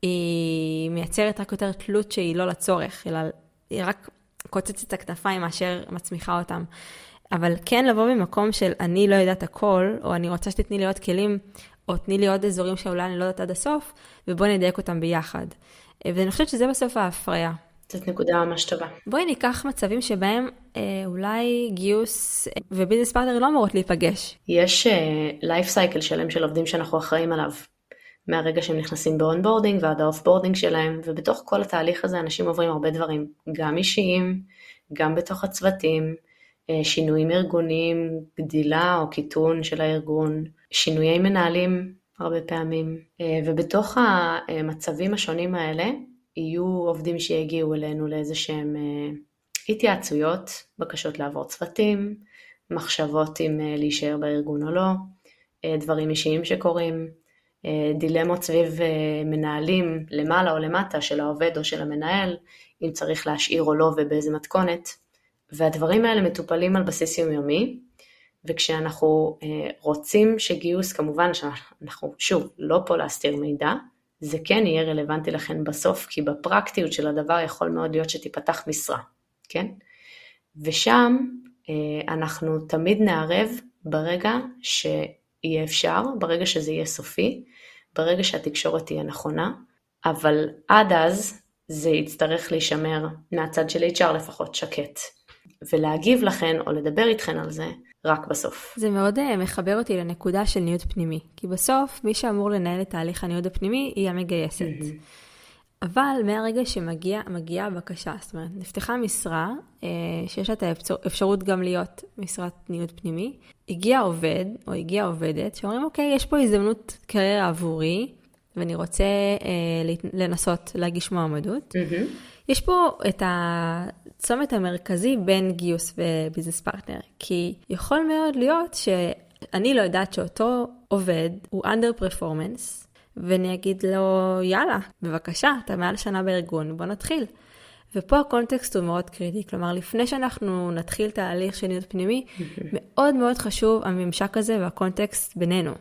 היא 0.01 0.89
מייצרת 0.89 1.39
רק 1.39 1.51
יותר 1.51 1.71
תלות 1.71 2.11
שהיא 2.11 2.35
לא 2.35 2.47
לצורך, 2.47 3.07
אלא 3.07 3.19
היא 3.69 3.83
רק 3.85 4.09
קוצצת 4.49 4.87
את 4.87 4.93
הכתפיים 4.93 5.41
מאשר 5.41 5.83
מצמיחה 5.89 6.39
אותם. 6.39 6.63
אבל 7.31 7.53
כן 7.65 7.85
לבוא 7.85 8.05
ממקום 8.05 8.51
של 8.51 8.71
אני 8.79 9.07
לא 9.07 9.15
יודעת 9.15 9.43
הכל, 9.43 9.95
או 10.03 10.15
אני 10.15 10.29
רוצה 10.29 10.51
שתתני 10.51 10.77
לי 10.77 10.85
עוד 10.85 10.99
כלים, 10.99 11.37
או 11.89 11.97
תני 11.97 12.17
לי 12.17 12.27
עוד 12.27 12.45
אזורים 12.45 12.77
שאולי 12.77 13.03
אני 13.03 13.17
לא 13.17 13.23
יודעת 13.23 13.39
עד 13.39 13.51
הסוף, 13.51 13.93
ובואי 14.27 14.57
נדייק 14.57 14.77
אותם 14.77 14.99
ביחד. 14.99 15.47
ואני 16.07 16.31
חושבת 16.31 16.49
שזה 16.49 16.67
בסוף 16.67 16.97
ההפריה. 16.97 17.51
זאת 17.91 18.07
נקודה 18.07 18.45
ממש 18.45 18.65
טובה. 18.65 18.87
בואי 19.07 19.25
ניקח 19.25 19.65
מצבים 19.65 20.01
שבהם 20.01 20.49
אה, 20.77 20.81
אולי 21.05 21.69
גיוס 21.73 22.47
אה, 22.47 22.53
ו 22.71 22.76
business 22.76 23.11
partner 23.11 23.39
לא 23.39 23.47
אמורות 23.47 23.73
להיפגש. 23.73 24.37
יש 24.47 24.87
life 25.41 25.65
uh, 25.65 25.69
cycle 25.69 26.01
שלם 26.01 26.29
של 26.29 26.43
עובדים 26.43 26.65
שאנחנו 26.65 26.97
אחראים 26.97 27.33
עליו. 27.33 27.51
מהרגע 28.27 28.61
שהם 28.61 28.77
נכנסים 28.77 29.17
ב 29.17 29.23
onboarding 29.23 29.83
ועד 29.83 30.01
ה 30.01 30.06
offboarding 30.06 30.55
שלהם, 30.55 31.01
ובתוך 31.05 31.41
כל 31.45 31.61
התהליך 31.61 32.05
הזה 32.05 32.19
אנשים 32.19 32.47
עוברים 32.47 32.69
הרבה 32.69 32.89
דברים, 32.89 33.27
גם 33.51 33.77
אישיים, 33.77 34.41
גם 34.93 35.15
בתוך 35.15 35.43
הצוותים, 35.43 36.15
אה, 36.69 36.83
שינויים 36.83 37.31
ארגוניים, 37.31 38.19
גדילה 38.39 38.97
או 39.01 39.09
קיטון 39.09 39.63
של 39.63 39.81
הארגון, 39.81 40.43
שינויי 40.71 41.19
מנהלים 41.19 41.93
הרבה 42.19 42.41
פעמים, 42.41 43.01
אה, 43.21 43.39
ובתוך 43.45 43.97
המצבים 43.97 45.13
השונים 45.13 45.55
האלה 45.55 45.85
יהיו 46.37 46.65
עובדים 46.65 47.19
שיגיעו 47.19 47.73
אלינו 47.73 48.07
לאיזה 48.07 48.35
שהם 48.35 48.75
אה, 48.75 49.09
התייעצויות, 49.69 50.49
בקשות 50.79 51.19
לעבור 51.19 51.43
צוותים, 51.43 52.15
מחשבות 52.71 53.41
אם 53.41 53.59
להישאר 53.77 54.17
בארגון 54.17 54.63
או 54.63 54.71
לא, 54.71 54.85
דברים 55.79 56.09
אישיים 56.09 56.45
שקורים, 56.45 57.07
דילמות 57.97 58.43
סביב 58.43 58.79
מנהלים 59.25 60.05
למעלה 60.09 60.51
או 60.51 60.57
למטה 60.57 61.01
של 61.01 61.19
העובד 61.19 61.57
או 61.57 61.63
של 61.63 61.81
המנהל, 61.81 62.37
אם 62.81 62.91
צריך 62.91 63.27
להשאיר 63.27 63.63
או 63.63 63.73
לא 63.73 63.85
ובאיזה 63.85 64.31
מתכונת. 64.31 64.89
והדברים 65.51 66.05
האלה 66.05 66.21
מטופלים 66.21 66.75
על 66.75 66.83
בסיס 66.83 67.17
יומיומי, 67.17 67.79
וכשאנחנו 68.45 69.37
אה, 69.43 69.69
רוצים 69.79 70.39
שגיוס, 70.39 70.93
כמובן 70.93 71.33
שאנחנו, 71.33 72.13
שוב, 72.17 72.49
לא 72.57 72.79
פה 72.85 72.97
להסתיר 72.97 73.35
מידע, 73.35 73.73
זה 74.19 74.37
כן 74.45 74.65
יהיה 74.65 74.83
רלוונטי 74.83 75.31
לכן 75.31 75.63
בסוף, 75.63 76.05
כי 76.05 76.21
בפרקטיות 76.21 76.93
של 76.93 77.07
הדבר 77.07 77.39
יכול 77.45 77.69
מאוד 77.69 77.91
להיות 77.91 78.09
שתיפתח 78.09 78.63
משרה, 78.67 78.99
כן? 79.49 79.67
ושם 80.61 81.17
אה, 81.69 82.13
אנחנו 82.13 82.59
תמיד 82.59 83.01
נערב 83.01 83.49
ברגע 83.83 84.33
שיהיה 85.47 85.63
אפשר, 85.63 86.03
ברגע 86.19 86.45
שזה 86.45 86.71
יהיה 86.71 86.85
סופי, 86.85 87.43
ברגע 87.95 88.23
שהתקשורת 88.23 88.85
תהיה 88.85 89.03
נכונה, 89.03 89.51
אבל 90.05 90.49
עד 90.67 90.93
אז 90.93 91.41
זה 91.67 91.89
יצטרך 91.89 92.51
להישמר 92.51 93.07
מהצד 93.31 93.69
של 93.69 93.83
HR 93.83 94.13
לפחות 94.13 94.55
שקט. 94.55 94.99
ולהגיב 95.73 96.23
לכן 96.23 96.59
או 96.67 96.71
לדבר 96.71 97.07
איתכן 97.07 97.37
על 97.37 97.49
זה 97.49 97.67
רק 98.05 98.27
בסוף. 98.27 98.73
זה 98.77 98.89
מאוד 98.89 99.19
uh, 99.19 99.37
מחבר 99.37 99.77
אותי 99.77 99.97
לנקודה 99.97 100.45
של 100.45 100.59
ניוד 100.59 100.81
פנימי, 100.81 101.19
כי 101.35 101.47
בסוף 101.47 102.03
מי 102.03 102.13
שאמור 102.13 102.49
לנהל 102.49 102.81
את 102.81 102.89
תהליך 102.89 103.23
הניוד 103.23 103.47
הפנימי 103.47 103.93
היא 103.95 104.09
המגייסת. 104.09 104.65
Mm-hmm. 104.79 105.81
אבל 105.81 106.15
מהרגע 106.25 106.65
שמגיעה 106.65 107.67
הבקשה, 107.67 108.15
זאת 108.21 108.33
אומרת, 108.33 108.49
נפתחה 108.55 108.97
משרה, 108.97 109.51
אה, 109.83 109.89
שיש 110.27 110.49
לה 110.49 110.53
את 110.53 110.63
האפשרות 110.63 111.43
גם 111.43 111.61
להיות 111.61 112.03
משרת 112.17 112.69
ניוד 112.69 112.91
פנימי, 113.01 113.37
הגיע 113.69 113.99
עובד 113.99 114.45
או 114.67 114.73
הגיעה 114.73 115.07
עובדת 115.07 115.55
שאומרים, 115.55 115.83
אוקיי, 115.83 116.13
יש 116.15 116.25
פה 116.25 116.39
הזדמנות 116.39 116.97
קריירה 117.07 117.47
עבורי, 117.47 118.11
ואני 118.55 118.75
רוצה 118.75 119.03
אה, 119.41 119.93
לנסות 120.13 120.71
להגיש 120.75 121.11
מועמדות. 121.11 121.73
Mm-hmm. 121.75 122.05
יש 122.49 122.61
פה 122.61 122.89
את 123.07 123.23
הצומת 123.25 124.53
המרכזי 124.53 125.17
בין 125.17 125.51
גיוס 125.51 125.93
ו 125.97 126.04
business 126.04 126.61
partner, 126.61 126.99
כי 127.19 127.53
יכול 127.69 127.99
מאוד 128.07 128.35
להיות 128.35 128.73
שאני 128.73 129.73
לא 129.73 129.81
יודעת 129.81 130.13
שאותו 130.13 130.67
עובד 130.87 131.29
הוא 131.49 131.63
under 131.65 132.01
performance, 132.01 132.87
ואני 133.17 133.53
אגיד 133.53 133.85
לו, 133.85 134.39
יאללה, 134.43 134.79
בבקשה, 135.01 135.51
אתה 135.65 135.75
מעל 135.75 135.95
שנה 135.95 136.23
בארגון, 136.23 136.77
בוא 136.77 136.85
נתחיל. 136.85 137.25
ופה 137.97 138.19
ה 138.19 138.26
context 138.26 138.75
הוא 138.75 138.85
מאוד 138.85 139.09
קריטי, 139.09 139.43
כלומר, 139.49 139.73
לפני 139.73 140.07
שאנחנו 140.07 140.71
נתחיל 140.71 141.09
תהליך 141.09 141.55
של 141.55 141.67
ניוד 141.67 141.83
פנימי, 141.83 142.25
מאוד 142.73 143.15
מאוד 143.15 143.37
חשוב 143.37 143.83
הממשק 143.85 144.37
הזה 144.37 144.57
וה 144.59 144.77
context 144.77 145.37
בינינו. 145.37 145.71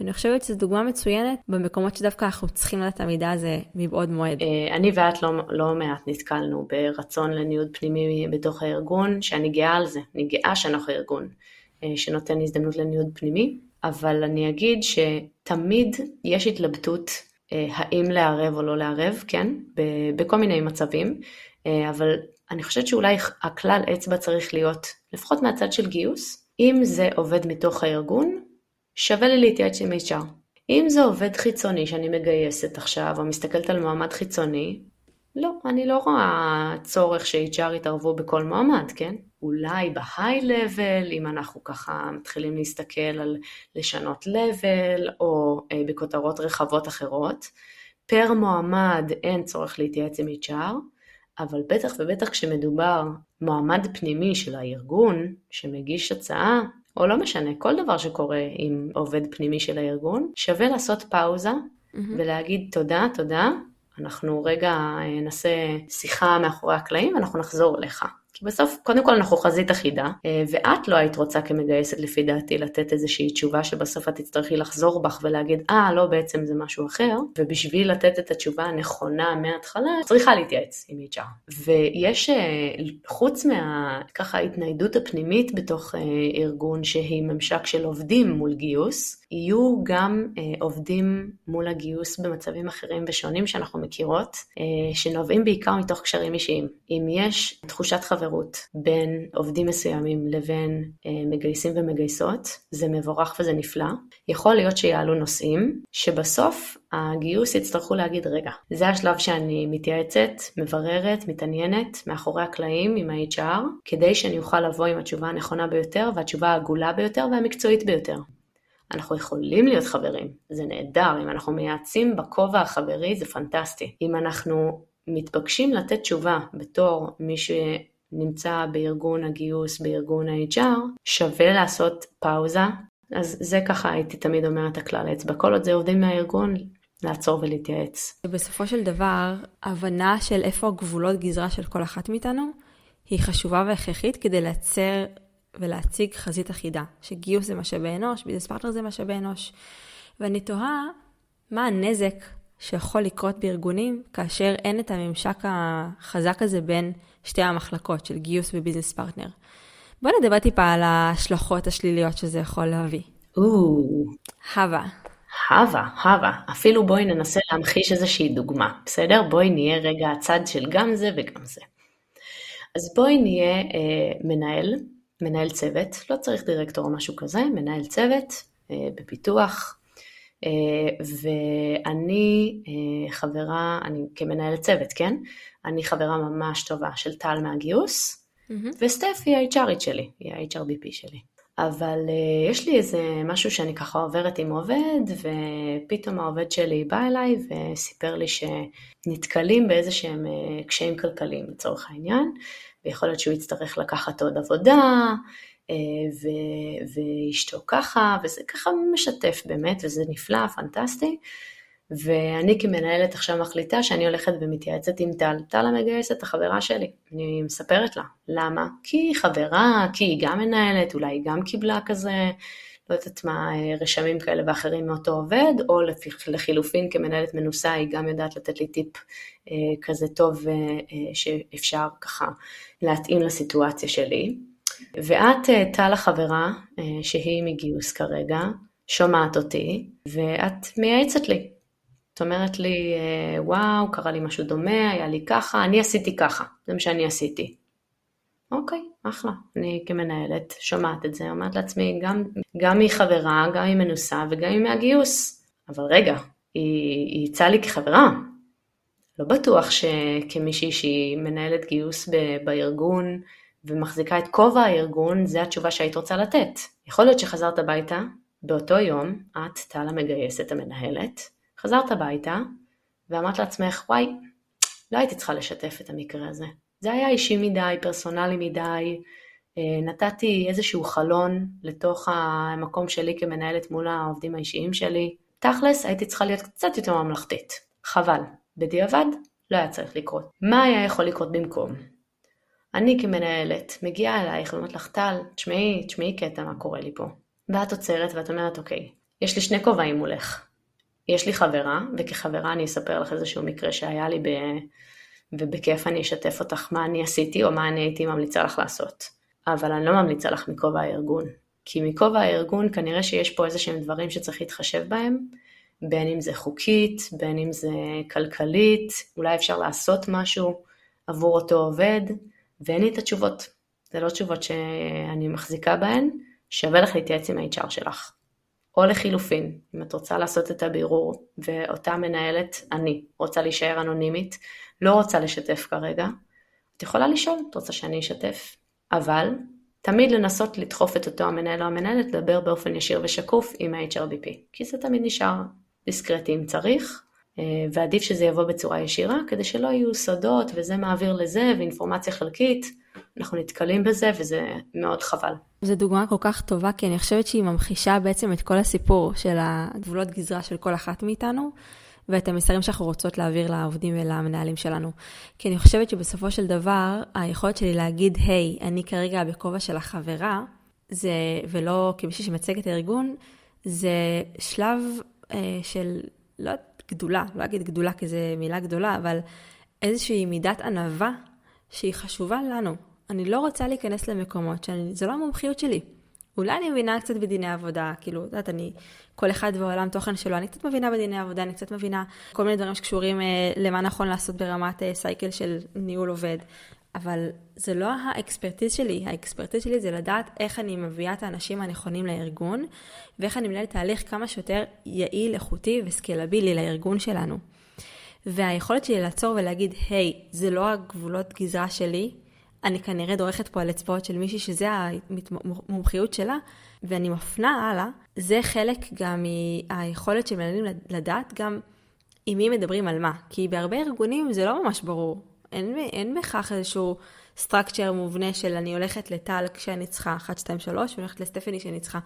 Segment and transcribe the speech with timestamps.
[0.00, 4.42] ואני חושבת שזו דוגמה מצוינת במקומות שדווקא אנחנו צריכים לדעת את המידע הזה מבעוד מועד.
[4.42, 9.86] אה, אני ואת לא, לא מעט נתקלנו ברצון לניוד פנימי בתוך הארגון, שאני גאה על
[9.86, 11.28] זה, אני גאה שאנחנו ארגון
[11.84, 17.10] אה, שנותן הזדמנות לניוד פנימי, אבל אני אגיד שתמיד יש התלבטות
[17.52, 19.48] האם לערב או לא לערב, כן,
[20.16, 21.20] בכל מיני מצבים,
[21.66, 22.16] אבל
[22.50, 27.84] אני חושבת שאולי הכלל אצבע צריך להיות, לפחות מהצד של גיוס, אם זה עובד מתוך
[27.84, 28.44] הארגון,
[28.94, 30.24] שווה לי להתייעץ עם HR.
[30.70, 34.80] אם זה עובד חיצוני שאני מגייסת עכשיו, או מסתכלת על מועמד חיצוני,
[35.36, 39.14] לא, אני לא רואה צורך ש-HR יתערבו בכל מועמד, כן?
[39.42, 43.36] אולי בהיי-לבל, אם אנחנו ככה מתחילים להסתכל על
[43.76, 47.46] לשנות לבל, או אה, בכותרות רחבות אחרות.
[48.06, 50.74] פר מועמד אין צורך להתייעץ עם HR,
[51.38, 53.02] אבל בטח ובטח כשמדובר
[53.40, 56.62] מועמד פנימי של הארגון שמגיש הצעה,
[56.96, 61.98] או לא משנה, כל דבר שקורה עם עובד פנימי של הארגון, שווה לעשות פאוזה mm-hmm.
[62.18, 63.50] ולהגיד תודה, תודה,
[63.98, 65.48] אנחנו רגע אה, נעשה
[65.88, 68.04] שיחה מאחורי הקלעים ואנחנו נחזור אליך.
[68.34, 72.58] כי בסוף, קודם כל אנחנו חזית אחידה, אה, ואת לא היית רוצה כמגייסת לפי דעתי
[72.58, 77.16] לתת איזושהי תשובה שבסוף את תצטרכי לחזור בך ולהגיד, אה, לא, בעצם זה משהו אחר,
[77.38, 81.54] ובשביל לתת את התשובה הנכונה מההתחלה, צריכה להתייעץ עם HR.
[81.64, 82.74] ויש, אה,
[83.08, 85.94] חוץ מה, ככה, ההתניידות הפנימית בתוך
[86.34, 93.04] ארגון שהיא ממשק של עובדים מול גיוס, יהיו גם אה, עובדים מול הגיוס במצבים אחרים
[93.08, 96.68] ושונים שאנחנו מכירות, אה, שנובעים בעיקר מתוך קשרים אישיים.
[96.90, 103.84] אם יש תחושת חברות בין עובדים מסוימים לבין אה, מגייסים ומגייסות, זה מבורך וזה נפלא.
[104.28, 112.02] יכול להיות שיעלו נושאים שבסוף הגיוס יצטרכו להגיד, רגע, זה השלב שאני מתייעצת, מבררת, מתעניינת,
[112.06, 117.26] מאחורי הקלעים עם ה-HR, כדי שאני אוכל לבוא עם התשובה הנכונה ביותר והתשובה העגולה ביותר
[117.32, 118.16] והמקצועית ביותר.
[118.94, 123.96] אנחנו יכולים להיות חברים, זה נהדר, אם אנחנו מייעצים בכובע החברי זה פנטסטי.
[124.02, 127.36] אם אנחנו מתבקשים לתת תשובה בתור מי
[128.14, 132.60] שנמצא בארגון הגיוס, בארגון ה-HR, שווה לעשות פאוזה.
[133.14, 136.54] אז זה ככה הייתי תמיד אומרת הכלל אצבע, כל עוד זה עובדים מהארגון,
[137.02, 138.20] לעצור ולהתייעץ.
[138.26, 142.50] בסופו של דבר, הבנה של איפה הגבולות גזרה של כל אחת מאיתנו,
[143.10, 145.04] היא חשובה והכרחית כדי לייצר
[145.60, 149.52] ולהציג חזית אחידה, שגיוס זה משאבי אנוש, business partner זה משאבי אנוש.
[150.20, 150.82] ואני תוהה
[151.50, 152.14] מה הנזק
[152.58, 156.92] שיכול לקרות בארגונים כאשר אין את הממשק החזק הזה בין
[157.24, 159.26] שתי המחלקות של גיוס וביזנס פרטנר.
[160.02, 163.02] בוא נדבר טיפה על ההשלכות השליליות שזה יכול להביא.
[164.54, 164.86] הווה.
[165.50, 166.32] הווה, הווה.
[166.50, 169.22] אפילו בואי ננסה להמחיש איזושהי דוגמה, בסדר?
[169.22, 171.60] בואי נהיה רגע הצד של גם זה וגם זה.
[172.76, 174.74] אז בואי נהיה אה, מנהל
[175.20, 179.78] מנהל צוות, לא צריך דירקטור או משהו כזה, מנהל צוות אה, בפיתוח,
[180.44, 185.16] אה, ואני אה, חברה, אני כמנהלת צוות, כן?
[185.64, 188.76] אני חברה ממש טובה של טל מהגיוס, mm-hmm.
[188.80, 191.20] וסטף היא ה-HRית שלי, היא ה-HRBP שלי.
[191.58, 197.06] אבל uh, יש לי איזה משהו שאני ככה עוברת עם עובד, ופתאום העובד שלי בא
[197.06, 202.32] אליי וסיפר לי שנתקלים באיזה שהם uh, קשיים כלכליים לצורך העניין,
[202.84, 205.14] ויכול להיות שהוא יצטרך לקחת עוד עבודה,
[205.70, 205.76] אה,
[206.22, 211.18] ו- ואשתו ככה, וזה ככה משתף באמת, וזה נפלא, פנטסטי.
[211.90, 215.36] ואני כמנהלת עכשיו מחליטה שאני הולכת ומתייעצת עם טל.
[215.48, 216.90] טל המגייסת החברה שלי.
[217.12, 218.02] אני מספרת לה.
[218.28, 218.68] למה?
[218.82, 222.30] כי היא חברה, כי היא גם מנהלת, אולי היא גם קיבלה כזה,
[222.90, 225.80] לא יודעת מה, רשמים כאלה ואחרים מאותו עובד, או
[226.26, 228.96] לחילופין כמנהלת מנוסה היא גם יודעת לתת לי טיפ
[229.50, 230.54] אה, כזה טוב אה,
[231.14, 232.26] שאפשר ככה
[232.82, 234.36] להתאים לסיטואציה שלי.
[234.94, 238.40] ואת, אה, טל החברה, אה, שהיא מגיוס כרגע,
[238.86, 241.53] שומעת אותי, ואת מייעצת לי.
[242.14, 246.44] את אומרת לי, אה, וואו, קרה לי משהו דומה, היה לי ככה, אני עשיתי ככה,
[246.66, 247.56] זה מה שאני עשיתי.
[248.50, 249.32] אוקיי, אחלה.
[249.56, 252.24] אני כמנהלת שומעת את זה, אומרת לעצמי, גם,
[252.56, 255.44] גם היא חברה, גם היא מנוסה וגם היא מהגיוס.
[255.68, 256.16] אבל רגע,
[256.54, 258.10] היא, היא יצאה לי כחברה.
[259.18, 263.20] לא בטוח שכמישהי שהיא מנהלת גיוס ב, בארגון
[263.64, 266.60] ומחזיקה את כובע הארגון, זה התשובה שהיית רוצה לתת.
[266.86, 268.02] יכול להיות שחזרת הביתה
[268.42, 271.30] באותו יום, את, טל המגייסת המנהלת,
[271.64, 272.38] חזרת הביתה
[273.10, 274.08] ואמרת לעצמך, וואי,
[274.92, 276.46] לא הייתי צריכה לשתף את המקרה הזה.
[276.80, 279.00] זה היה אישי מדי, פרסונלי מדי,
[279.58, 285.16] אה, נתתי איזשהו חלון לתוך המקום שלי כמנהלת מול העובדים האישיים שלי.
[285.38, 287.52] תכלס, הייתי צריכה להיות קצת יותר ממלכתית.
[287.84, 288.20] חבל.
[288.56, 289.06] בדיעבד,
[289.50, 290.30] לא היה צריך לקרות.
[290.40, 291.72] מה היה יכול לקרות במקום?
[292.74, 297.04] אני כמנהלת מגיעה אלייך ואומרת לך, טל, תשמעי, תשמעי קטע מה קורה לי פה.
[297.48, 300.43] ואת עוצרת ואת אומרת, אוקיי, יש לי שני כובעים מולך.
[301.08, 304.28] יש לי חברה, וכחברה אני אספר לך איזשהו מקרה שהיה לי ב...
[305.32, 309.04] ובכיף אני אשתף אותך מה אני עשיתי או מה אני הייתי ממליצה לך לעשות.
[309.46, 311.24] אבל אני לא ממליצה לך מכובע הארגון.
[311.64, 315.18] כי מכובע הארגון כנראה שיש פה איזה שהם דברים שצריך להתחשב בהם,
[315.82, 317.70] בין אם זה חוקית, בין אם זה
[318.10, 320.62] כלכלית, אולי אפשר לעשות משהו
[321.06, 322.00] עבור אותו עובד,
[322.60, 323.48] ואין לי את התשובות.
[323.92, 326.10] זה לא תשובות שאני מחזיקה בהן,
[326.50, 328.12] שווה לך להתייעץ עם ה-HR שלך.
[328.76, 334.38] או לחילופין, אם את רוצה לעשות את הבירור, ואותה מנהלת, אני, רוצה להישאר אנונימית,
[334.80, 336.06] לא רוצה לשתף כרגע,
[336.76, 338.56] את יכולה לשאול, את רוצה שאני אשתף?
[338.92, 339.28] אבל,
[339.80, 344.64] תמיד לנסות לדחוף את אותו המנהל או המנהלת לדבר באופן ישיר ושקוף עם ה-HRBP, כי
[344.64, 345.34] זה תמיד נשאר
[345.86, 347.04] דיסקרטי אם צריך,
[347.38, 352.66] אה, ועדיף שזה יבוא בצורה ישירה, כדי שלא יהיו סודות וזה מעביר לזה ואינפורמציה חלקית,
[353.20, 355.32] אנחנו נתקלים בזה וזה מאוד חבל.
[355.62, 359.36] זו דוגמה כל כך טובה, כי אני חושבת שהיא ממחישה בעצם את כל הסיפור של
[359.40, 361.50] הגבולות גזרה של כל אחת מאיתנו,
[362.08, 364.90] ואת המסרים שאנחנו רוצות להעביר לעובדים ולמנהלים שלנו.
[365.38, 369.76] כי אני חושבת שבסופו של דבר, היכולת שלי להגיד, היי, hey, אני כרגע בכובע של
[369.76, 370.42] החברה,
[370.88, 371.10] זה,
[371.48, 373.16] ולא כמישהי שמייצג את הארגון,
[373.64, 374.80] זה שלב
[375.32, 376.00] אה, של,
[376.38, 379.18] לא יודעת, גדולה, לא אגיד גדולה כי זו מילה גדולה, אבל
[379.82, 381.10] איזושהי מידת ענווה
[381.74, 382.76] שהיא חשובה לנו.
[383.10, 385.80] אני לא רוצה להיכנס למקומות שזה לא המומחיות שלי.
[386.38, 388.72] אולי אני מבינה קצת בדיני עבודה, כאילו, את יודעת, אני,
[389.14, 392.56] כל אחד בעולם תוכן שלו, אני קצת מבינה בדיני עבודה, אני קצת מבינה כל מיני
[392.56, 396.38] דברים שקשורים אה, למה נכון לעשות ברמת אה, סייקל של ניהול עובד.
[396.94, 402.06] אבל זה לא האקספרטיז שלי, האקספרטיז שלי זה לדעת איך אני מביאה את האנשים הנכונים
[402.06, 402.64] לארגון,
[403.18, 407.38] ואיך אני מנהלת תהליך כמה שיותר יעיל, איכותי וסקלבילי לארגון שלנו.
[408.26, 412.10] והיכולת שלי לעצור ולהגיד, היי, hey, זה לא הגבולות גזרה שלי,
[412.64, 414.68] אני כנראה דורכת פה על אצבעות של מישהי שזה
[415.68, 416.36] המומחיות שלה,
[416.82, 419.24] ואני מפנה הלאה, זה חלק גם
[419.70, 421.60] מהיכולת של מנהלים לדעת גם
[422.26, 423.12] עם מי מדברים על מה.
[423.30, 425.22] כי בהרבה ארגונים זה לא ממש ברור.
[425.52, 426.96] אין, אין בכך איזשהו
[427.36, 431.80] structure מובנה של אני הולכת לטל כשאני צריכה 1, 2, 3, ואני הולכת לסטפני כשאני
[431.80, 431.98] צריכה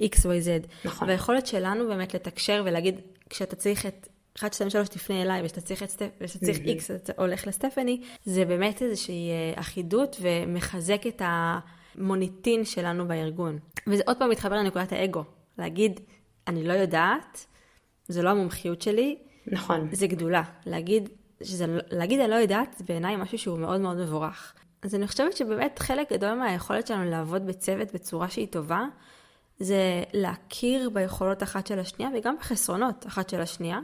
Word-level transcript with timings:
X, 0.00 0.14
Y, 0.14 0.22
Z. 0.22 0.66
נכון. 0.84 1.08
והיכולת 1.08 1.46
שלנו 1.46 1.86
באמת 1.88 2.14
לתקשר 2.14 2.62
ולהגיד, 2.64 3.00
כשאתה 3.30 3.56
צריך 3.56 3.86
את 3.86 4.08
1, 4.38 4.52
2, 4.52 4.70
3 4.70 4.88
תפנה 4.88 5.22
אליי, 5.22 5.44
ושאתה 5.44 5.60
צריך, 5.60 5.82
את 5.82 5.90
סטפ... 5.90 6.08
ושאתה 6.20 6.46
צריך 6.46 6.58
X, 6.58 6.94
אתה 6.94 7.12
הולך 7.16 7.46
לסטפני, 7.46 8.02
זה 8.24 8.44
באמת 8.44 8.82
איזושהי 8.82 9.30
אה, 9.30 9.60
אחידות 9.60 10.16
ומחזק 10.20 11.02
את 11.06 11.22
המוניטין 11.24 12.64
שלנו 12.64 13.08
בארגון. 13.08 13.58
וזה 13.86 14.02
עוד 14.06 14.16
פעם 14.16 14.30
מתחבר 14.30 14.56
לנקודת 14.56 14.92
האגו. 14.92 15.24
להגיד, 15.58 16.00
אני 16.46 16.64
לא 16.64 16.72
יודעת, 16.72 17.46
זה 18.08 18.22
לא 18.22 18.30
המומחיות 18.30 18.82
שלי. 18.82 19.18
נכון. 19.46 19.88
זה 19.92 20.06
גדולה. 20.06 20.42
להגיד, 20.66 21.08
שזה, 21.42 21.66
להגיד 21.90 22.20
אני 22.20 22.30
לא 22.30 22.34
יודעת, 22.34 22.74
זה 22.78 22.84
בעיניי 22.88 23.16
משהו 23.16 23.38
שהוא 23.38 23.58
מאוד 23.58 23.80
מאוד 23.80 23.96
מבורך. 23.96 24.54
אז 24.82 24.94
אני 24.94 25.06
חושבת 25.06 25.36
שבאמת 25.36 25.78
חלק 25.78 26.12
גדול 26.12 26.34
מהיכולת 26.34 26.86
שלנו 26.86 27.10
לעבוד 27.10 27.46
בצוות 27.46 27.94
בצורה 27.94 28.28
שהיא 28.28 28.48
טובה, 28.50 28.84
זה 29.58 30.02
להכיר 30.12 30.90
ביכולות 30.90 31.42
אחת 31.42 31.66
של 31.66 31.78
השנייה 31.78 32.10
וגם 32.14 32.36
בחסרונות 32.40 33.06
אחת 33.06 33.28
של 33.28 33.40
השנייה, 33.40 33.78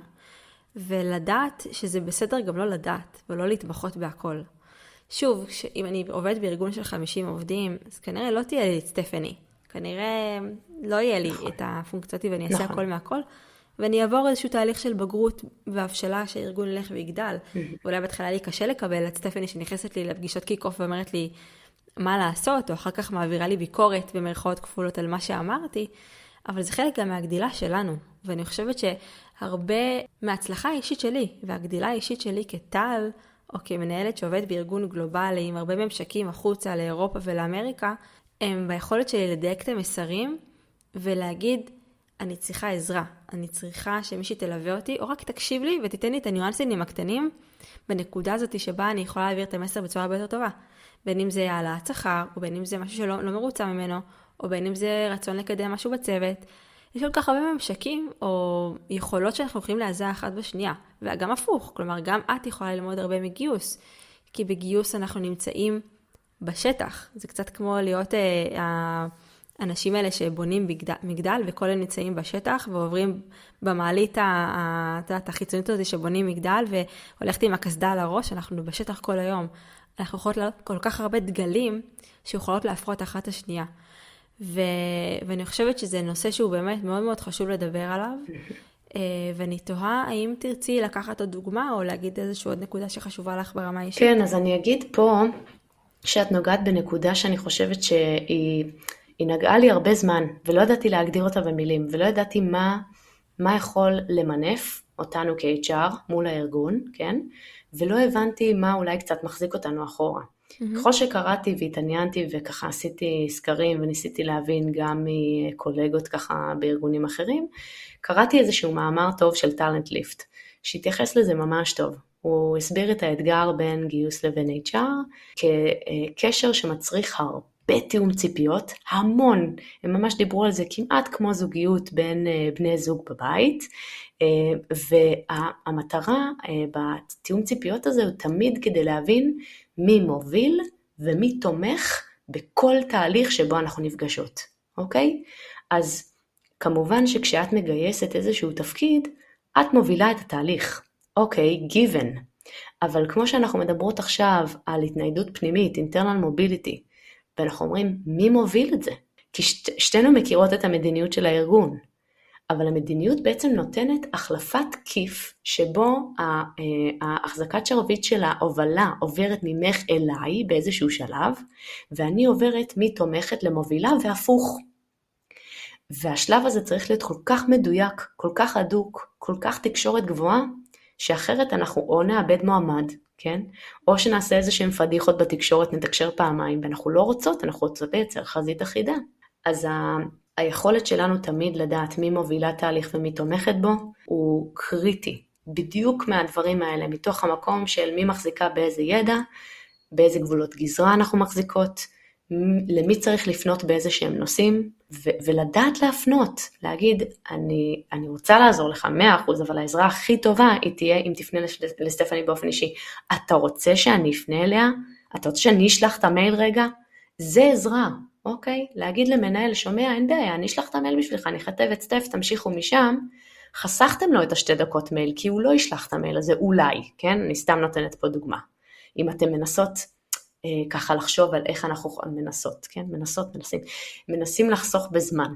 ולדעת 0.77 1.67
שזה 1.73 2.01
בסדר 2.01 2.41
גם 2.41 2.57
לא 2.57 2.67
לדעת 2.67 3.23
ולא 3.31 3.49
להתמחות 3.49 3.97
בהכל. 3.97 4.41
שוב, 5.11 5.47
אם 5.77 5.87
אני 5.87 6.05
עובדת 6.11 6.41
בארגון 6.41 6.73
של 6.73 6.85
50 6.85 7.27
עובדים, 7.27 7.77
אז 7.87 7.99
כנראה 7.99 8.31
לא 8.31 8.43
תהיה 8.43 8.65
לי 8.65 8.79
את 8.79 8.87
סטפני. 8.87 9.35
כנראה 9.69 10.39
לא 10.83 10.97
יהיה 10.97 11.19
לי 11.19 11.31
נכון. 11.31 11.49
את 11.49 11.63
הפונקציות 11.65 12.25
ואני 12.25 12.47
אעשה 12.47 12.55
נכון. 12.55 12.71
הכל 12.71 12.87
מהכל. 12.87 13.21
ואני 13.79 14.03
אעבור 14.03 14.29
איזשהו 14.29 14.49
תהליך 14.49 14.79
של 14.79 14.93
בגרות 14.93 15.45
והבשלה 15.67 16.27
שהארגון 16.27 16.69
ילך 16.69 16.87
ויגדל. 16.91 17.37
Mm-hmm. 17.37 17.59
ואולי 17.85 18.01
בהתחלה 18.01 18.31
לי 18.31 18.41
קשה 18.41 18.67
לקבל 18.67 19.07
את 19.09 19.17
סטפני 19.17 19.49
שנכנסת 19.49 19.97
לי 19.97 20.05
לפגישות 20.05 20.45
kick-off 20.45 20.81
ואומרת 20.81 21.15
לי 21.15 21.31
מה 21.97 22.19
לעשות, 22.19 22.71
או 22.71 22.75
אחר 22.75 22.91
כך 22.91 23.13
מעבירה 23.13 23.49
לי 23.49 23.57
ביקורת 23.57 24.11
במרכאות 24.15 24.61
כפולות 24.61 24.99
על 24.99 25.07
מה 25.07 25.21
שאמרתי, 25.21 25.87
אבל 26.49 26.63
זה 26.63 26.73
חלק 26.73 26.99
גם 26.99 27.09
מהגדילה 27.09 27.51
שלנו. 27.51 27.97
ואני 28.25 28.45
חושבת 28.45 28.79
שהרבה 29.41 30.01
מההצלחה 30.23 30.69
האישית 30.69 31.01
שלי, 31.01 31.29
והגדילה 31.43 31.89
האישית 31.89 32.21
שלי 32.21 32.45
כטל, 32.49 33.11
או 33.55 33.59
כמנהלת 33.65 34.19
שעובדת 34.19 34.49
בארגון 34.49 34.89
גלובלי 34.89 35.45
עם 35.45 35.57
הרבה 35.57 35.77
ממשקים 35.77 36.29
החוצה 36.29 36.77
לאירופה 36.77 37.19
ולאמריקה, 37.23 37.95
הם 38.41 38.69
ביכולת 38.69 39.09
שלי 39.09 39.33
לדייק 39.33 39.63
את 39.63 39.69
המסרים 39.69 40.39
ולהגיד, 40.95 41.71
אני 42.21 42.37
צריכה 42.37 42.71
עזרה, 42.71 43.05
אני 43.33 43.49
צריכה 43.49 44.03
שמישהי 44.03 44.37
תלווה 44.37 44.77
אותי, 44.77 44.97
או 45.01 45.09
רק 45.09 45.23
תקשיב 45.23 45.63
לי 45.63 45.79
ותיתן 45.85 46.13
לי 46.13 46.19
את 46.19 46.27
הניואנסים 46.27 46.83
הקטנים 46.83 47.31
בנקודה 47.89 48.35
הזאת 48.35 48.61
שבה 48.61 48.91
אני 48.91 49.01
יכולה 49.01 49.27
להעביר 49.27 49.45
את 49.45 49.55
המסר 49.55 49.83
בצורה 49.83 50.05
הרבה 50.05 50.17
יותר 50.17 50.27
טובה. 50.27 50.49
בין 51.07 51.21
אם 51.21 51.31
זה 51.31 51.53
העלאת 51.53 51.87
שכר, 51.87 52.25
או 52.37 52.41
בין 52.41 52.57
אם 52.57 52.65
זה 52.65 52.79
משהו 52.79 52.97
שלא 52.97 53.23
לא 53.23 53.33
מרוצה 53.33 53.67
ממנו, 53.67 54.01
או 54.41 54.49
בין 54.49 54.67
אם 54.67 54.75
זה 54.75 55.09
רצון 55.11 55.37
לקדם 55.37 55.73
משהו 55.73 55.91
בצוות. 55.91 56.37
יש 56.95 57.03
כל 57.03 57.11
כך 57.13 57.29
הרבה 57.29 57.53
ממשקים 57.53 58.11
או 58.23 58.75
יכולות 58.91 59.35
שאנחנו 59.35 59.61
יכולים 59.61 59.79
להיעזר 59.79 60.11
אחת 60.11 60.33
בשנייה, 60.33 60.73
וגם 61.03 61.31
הפוך, 61.31 61.73
כלומר 61.75 62.01
גם 62.01 62.21
את 62.37 62.47
יכולה 62.47 62.75
ללמוד 62.75 62.99
הרבה 62.99 63.21
מגיוס, 63.21 63.79
כי 64.33 64.45
בגיוס 64.45 64.95
אנחנו 64.95 65.21
נמצאים 65.21 65.81
בשטח, 66.43 67.09
זה 67.15 67.29
קצת 67.29 67.51
כמו 67.51 67.77
להיות 67.83 68.15
אה, 68.15 69.07
האנשים 69.59 69.95
האלה 69.95 70.11
שבונים 70.11 70.67
מגדל, 70.67 70.95
מגדל 71.03 71.41
וכל 71.47 71.71
הם 71.71 71.81
נמצאים 71.81 72.15
בשטח 72.15 72.69
ועוברים 72.73 73.21
במעלית 73.63 74.19
החיצונית 75.29 75.69
הזאת 75.69 75.87
שבונים 75.87 76.27
מגדל 76.27 76.65
והולכת 76.69 77.43
עם 77.43 77.55
הקסדה 77.55 77.93
על 77.93 77.99
הראש, 77.99 78.33
אנחנו 78.33 78.65
בשטח 78.65 79.01
כל 79.01 79.19
היום. 79.19 79.47
אנחנו 80.01 80.19
יכולות 80.19 80.37
לעלות 80.37 80.55
כל 80.65 80.79
כך 80.79 81.01
הרבה 81.01 81.21
דגלים 81.21 81.83
שיכולות 82.25 82.65
להפרות 82.65 83.03
אחת 83.03 83.29
השנייה. 83.29 83.65
ו... 84.41 84.61
ואני 85.27 85.47
חושבת 85.47 85.79
שזה 85.79 86.03
נושא 86.03 86.31
שהוא 86.31 86.51
באמת 86.51 86.85
מאוד 86.85 87.03
מאוד 87.03 87.21
חשוב 87.21 87.49
לדבר 87.49 87.79
עליו. 87.83 88.17
אה, 88.97 89.01
ואני 89.37 89.59
תוהה 89.59 90.05
האם 90.09 90.35
תרצי 90.39 90.81
לקחת 90.81 91.21
עוד 91.21 91.31
דוגמה 91.31 91.73
או 91.73 91.83
להגיד 91.83 92.21
איזושהי 92.21 92.49
עוד 92.49 92.63
נקודה 92.63 92.89
שחשובה 92.89 93.37
לך 93.37 93.55
ברמה 93.55 93.83
אישית. 93.83 93.99
כן, 93.99 94.23
אז 94.23 94.35
אני 94.35 94.55
אגיד 94.55 94.85
פה 94.93 95.23
שאת 96.05 96.33
נוגעת 96.33 96.65
בנקודה 96.65 97.15
שאני 97.15 97.39
חושבת 97.39 97.83
שהיא 97.83 98.71
נגעה 99.21 99.59
לי 99.59 99.71
הרבה 99.71 99.95
זמן, 99.95 100.25
ולא 100.45 100.63
ידעתי 100.63 100.89
להגדיר 100.89 101.25
אותה 101.25 101.41
במילים, 101.41 101.87
ולא 101.91 102.05
ידעתי 102.05 102.41
מה, 102.41 102.79
מה 103.39 103.57
יכול 103.57 104.01
למנף 104.09 104.83
אותנו 104.99 105.35
כ-HR 105.39 105.95
מול 106.09 106.27
הארגון, 106.27 106.81
כן? 106.93 107.21
ולא 107.75 108.01
הבנתי 108.01 108.55
מה 108.55 108.75
אולי 108.75 108.99
קצת 108.99 109.25
מחזיק 109.25 109.55
אותנו 109.55 109.85
אחורה. 109.85 110.23
Mm-hmm. 110.55 110.79
ככל 110.79 110.93
שקראתי 110.93 111.55
והתעניינתי 111.59 112.27
וככה 112.33 112.69
עשיתי 112.69 113.27
סקרים 113.31 113.83
וניסיתי 113.83 114.25
להבין 114.25 114.73
גם 114.73 115.07
מקולגות 115.07 116.09
ככה 116.09 116.53
בארגונים 116.59 117.05
אחרים, 117.05 117.47
קראתי 118.01 118.39
איזשהו 118.39 118.73
מאמר 118.73 119.09
טוב 119.19 119.35
של 119.35 119.53
טאלנט 119.53 119.91
ליפט, 119.91 120.23
שהתייחס 120.63 121.17
לזה 121.17 121.35
ממש 121.35 121.73
טוב. 121.73 121.97
הוא 122.21 122.57
הסביר 122.57 122.93
את 122.93 123.03
האתגר 123.03 123.53
בין 123.53 123.89
גיוס 123.89 124.25
לבין 124.25 124.47
HR 124.51 124.79
כקשר 126.17 126.53
שמצריך 126.53 127.21
הרבה 127.21 127.81
תיאום 127.89 128.13
ציפיות, 128.13 128.73
המון, 128.91 129.55
הם 129.85 129.93
ממש 129.93 130.17
דיברו 130.17 130.45
על 130.45 130.51
זה 130.51 130.65
כמעט 130.71 131.09
כמו 131.13 131.35
זוגיות 131.35 131.93
בין 131.93 132.27
אה, 132.27 132.49
בני 132.59 132.79
זוג 132.79 133.03
בבית, 133.11 133.69
אה, 134.23 134.27
והמטרה 134.91 136.31
אה, 136.49 136.65
בתיאום 136.75 137.43
ציפיות 137.43 137.87
הזה 137.87 138.05
הוא 138.05 138.13
תמיד 138.19 138.59
כדי 138.63 138.85
להבין 138.85 139.39
מי 139.79 140.01
מוביל 140.01 140.61
ומי 140.99 141.39
תומך 141.39 142.03
בכל 142.29 142.77
תהליך 142.89 143.33
שבו 143.33 143.59
אנחנו 143.59 143.83
נפגשות, 143.83 144.41
אוקיי? 144.79 145.23
אז 145.71 146.13
כמובן 146.61 147.07
שכשאת 147.07 147.53
מגייסת 147.53 148.17
איזשהו 148.17 148.53
תפקיד, 148.53 149.09
את 149.61 149.67
מובילה 149.73 150.11
את 150.11 150.21
התהליך, 150.21 150.83
אוקיי, 151.17 151.69
given. 151.71 152.19
אבל 152.83 153.07
כמו 153.09 153.27
שאנחנו 153.27 153.59
מדברות 153.59 153.99
עכשיו 153.99 154.49
על 154.67 154.83
התניידות 154.83 155.39
פנימית, 155.39 155.79
internal 155.79 156.25
mobility, 156.25 156.79
ואנחנו 157.39 157.67
אומרים, 157.67 157.99
מי 158.07 158.29
מוביל 158.31 158.75
את 158.75 158.83
זה? 158.83 158.91
כי 159.33 159.43
שת, 159.43 159.79
שתינו 159.79 160.13
מכירות 160.13 160.53
את 160.53 160.65
המדיניות 160.65 161.13
של 161.13 161.27
הארגון, 161.27 161.79
אבל 162.51 162.67
המדיניות 162.67 163.23
בעצם 163.23 163.49
נותנת 163.49 164.07
החלפת 164.13 164.67
כיף 164.85 165.35
שבו 165.45 166.13
אה, 166.21 166.43
ההחזקת 167.03 167.67
שרביט 167.67 168.05
של 168.05 168.23
ההובלה 168.25 168.91
עוברת 169.01 169.39
ממך 169.43 169.77
אליי 169.91 170.45
באיזשהו 170.45 170.91
שלב, 170.91 171.35
ואני 171.93 172.25
עוברת 172.25 172.73
מתומכת 172.77 173.43
למובילה 173.43 173.91
והפוך. 174.03 174.59
והשלב 175.91 176.47
הזה 176.47 176.61
צריך 176.61 176.91
להיות 176.91 177.03
כל 177.03 177.19
כך 177.27 177.49
מדויק, 177.49 178.09
כל 178.17 178.31
כך 178.35 178.57
הדוק, 178.57 179.15
כל 179.19 179.35
כך 179.41 179.61
תקשורת 179.61 180.07
גבוהה, 180.07 180.43
שאחרת 180.99 181.53
אנחנו 181.53 181.83
או 181.89 182.03
נאבד 182.03 182.45
מועמד, 182.45 182.93
כן? 183.19 183.41
או 183.89 183.99
שנעשה 183.99 184.37
איזה 184.37 184.51
שהם 184.51 184.71
פדיחות 184.71 185.19
בתקשורת, 185.19 185.73
נתקשר 185.73 186.11
פעמיים, 186.17 186.61
ואנחנו 186.63 186.91
לא 186.91 187.03
רוצות, 187.03 187.45
אנחנו 187.45 187.67
רוצות 187.67 187.93
לייצר 187.93 188.25
חזית 188.25 188.63
אחידה. 188.63 188.95
אז 189.45 189.67
היכולת 190.39 190.87
שלנו 190.87 191.19
תמיד 191.19 191.57
לדעת 191.57 191.99
מי 191.99 192.11
מובילה 192.11 192.53
תהליך 192.53 192.91
ומי 192.95 193.13
תומכת 193.13 193.55
בו, 193.61 193.73
הוא 194.05 194.51
קריטי. 194.55 195.23
בדיוק 195.47 196.09
מהדברים 196.09 196.63
האלה, 196.63 196.89
מתוך 196.89 197.25
המקום 197.25 197.67
של 197.67 197.95
מי 197.95 198.05
מחזיקה 198.05 198.49
באיזה 198.49 198.83
ידע, 198.83 199.17
באיזה 199.93 200.19
גבולות 200.19 200.57
גזרה 200.57 200.95
אנחנו 200.95 201.19
מחזיקות, 201.19 201.87
למי 202.69 203.01
צריך 203.01 203.29
לפנות 203.29 203.65
באיזה 203.65 203.91
שהם 203.91 204.15
נושאים, 204.15 204.71
ו- 204.93 205.11
ולדעת 205.25 205.83
להפנות, 205.83 206.41
להגיד, 206.63 207.03
אני, 207.31 207.83
אני 207.93 208.09
רוצה 208.09 208.39
לעזור 208.39 208.69
לך 208.69 208.89
100%, 209.29 209.43
אבל 209.47 209.59
העזרה 209.59 209.87
הכי 209.87 210.21
טובה 210.21 210.49
היא 210.63 210.77
תהיה 210.77 210.97
אם 210.97 211.13
תפנה 211.17 211.41
לסטפני 211.81 212.23
באופן 212.23 212.47
אישי. 212.47 212.75
אתה 213.13 213.35
רוצה 213.35 213.77
שאני 213.77 214.11
אפנה 214.11 214.45
אליה? 214.45 214.71
אתה 215.17 215.29
רוצה 215.29 215.41
שאני 215.41 215.67
אשלח 215.67 215.99
את 215.99 216.05
המייל 216.05 216.35
רגע? 216.35 216.67
זה 217.19 217.45
עזרה, 217.45 217.89
אוקיי? 218.25 218.67
להגיד 218.75 219.09
למנהל, 219.09 219.55
שומע, 219.55 219.95
אין 219.95 220.07
בעיה, 220.07 220.35
אני 220.35 220.47
אשלח 220.47 220.69
את 220.71 220.75
המייל 220.75 220.99
בשבילך, 220.99 221.27
אני 221.27 221.37
אכתב 221.37 221.69
את 221.73 221.83
סטף, 221.83 222.07
תמשיכו 222.11 222.51
משם. 222.51 222.97
חסכתם 223.57 224.13
לו 224.13 224.23
את 224.23 224.33
השתי 224.33 224.55
דקות 224.55 224.93
מייל, 224.93 225.13
כי 225.17 225.29
הוא 225.29 225.41
לא 225.41 225.55
ישלח 225.55 225.87
את 225.87 225.93
המייל 225.93 226.17
הזה, 226.17 226.33
אולי, 226.33 226.91
כן? 226.99 227.21
אני 227.21 227.35
סתם 227.35 227.59
נותנת 227.59 227.95
פה 227.95 228.09
דוגמה. 228.09 228.39
אם 228.99 229.11
אתם 229.11 229.33
מנסות 229.33 229.73
אה, 230.45 230.51
ככה 230.71 230.95
לחשוב 230.95 231.35
על 231.35 231.43
איך 231.47 231.65
אנחנו 231.65 231.91
מנסות, 232.07 232.67
כן? 232.71 232.85
מנסות, 232.89 233.37
מנסים. 233.37 233.61
מנסים 234.09 234.51
לחסוך 234.51 234.89
בזמן. 234.93 235.35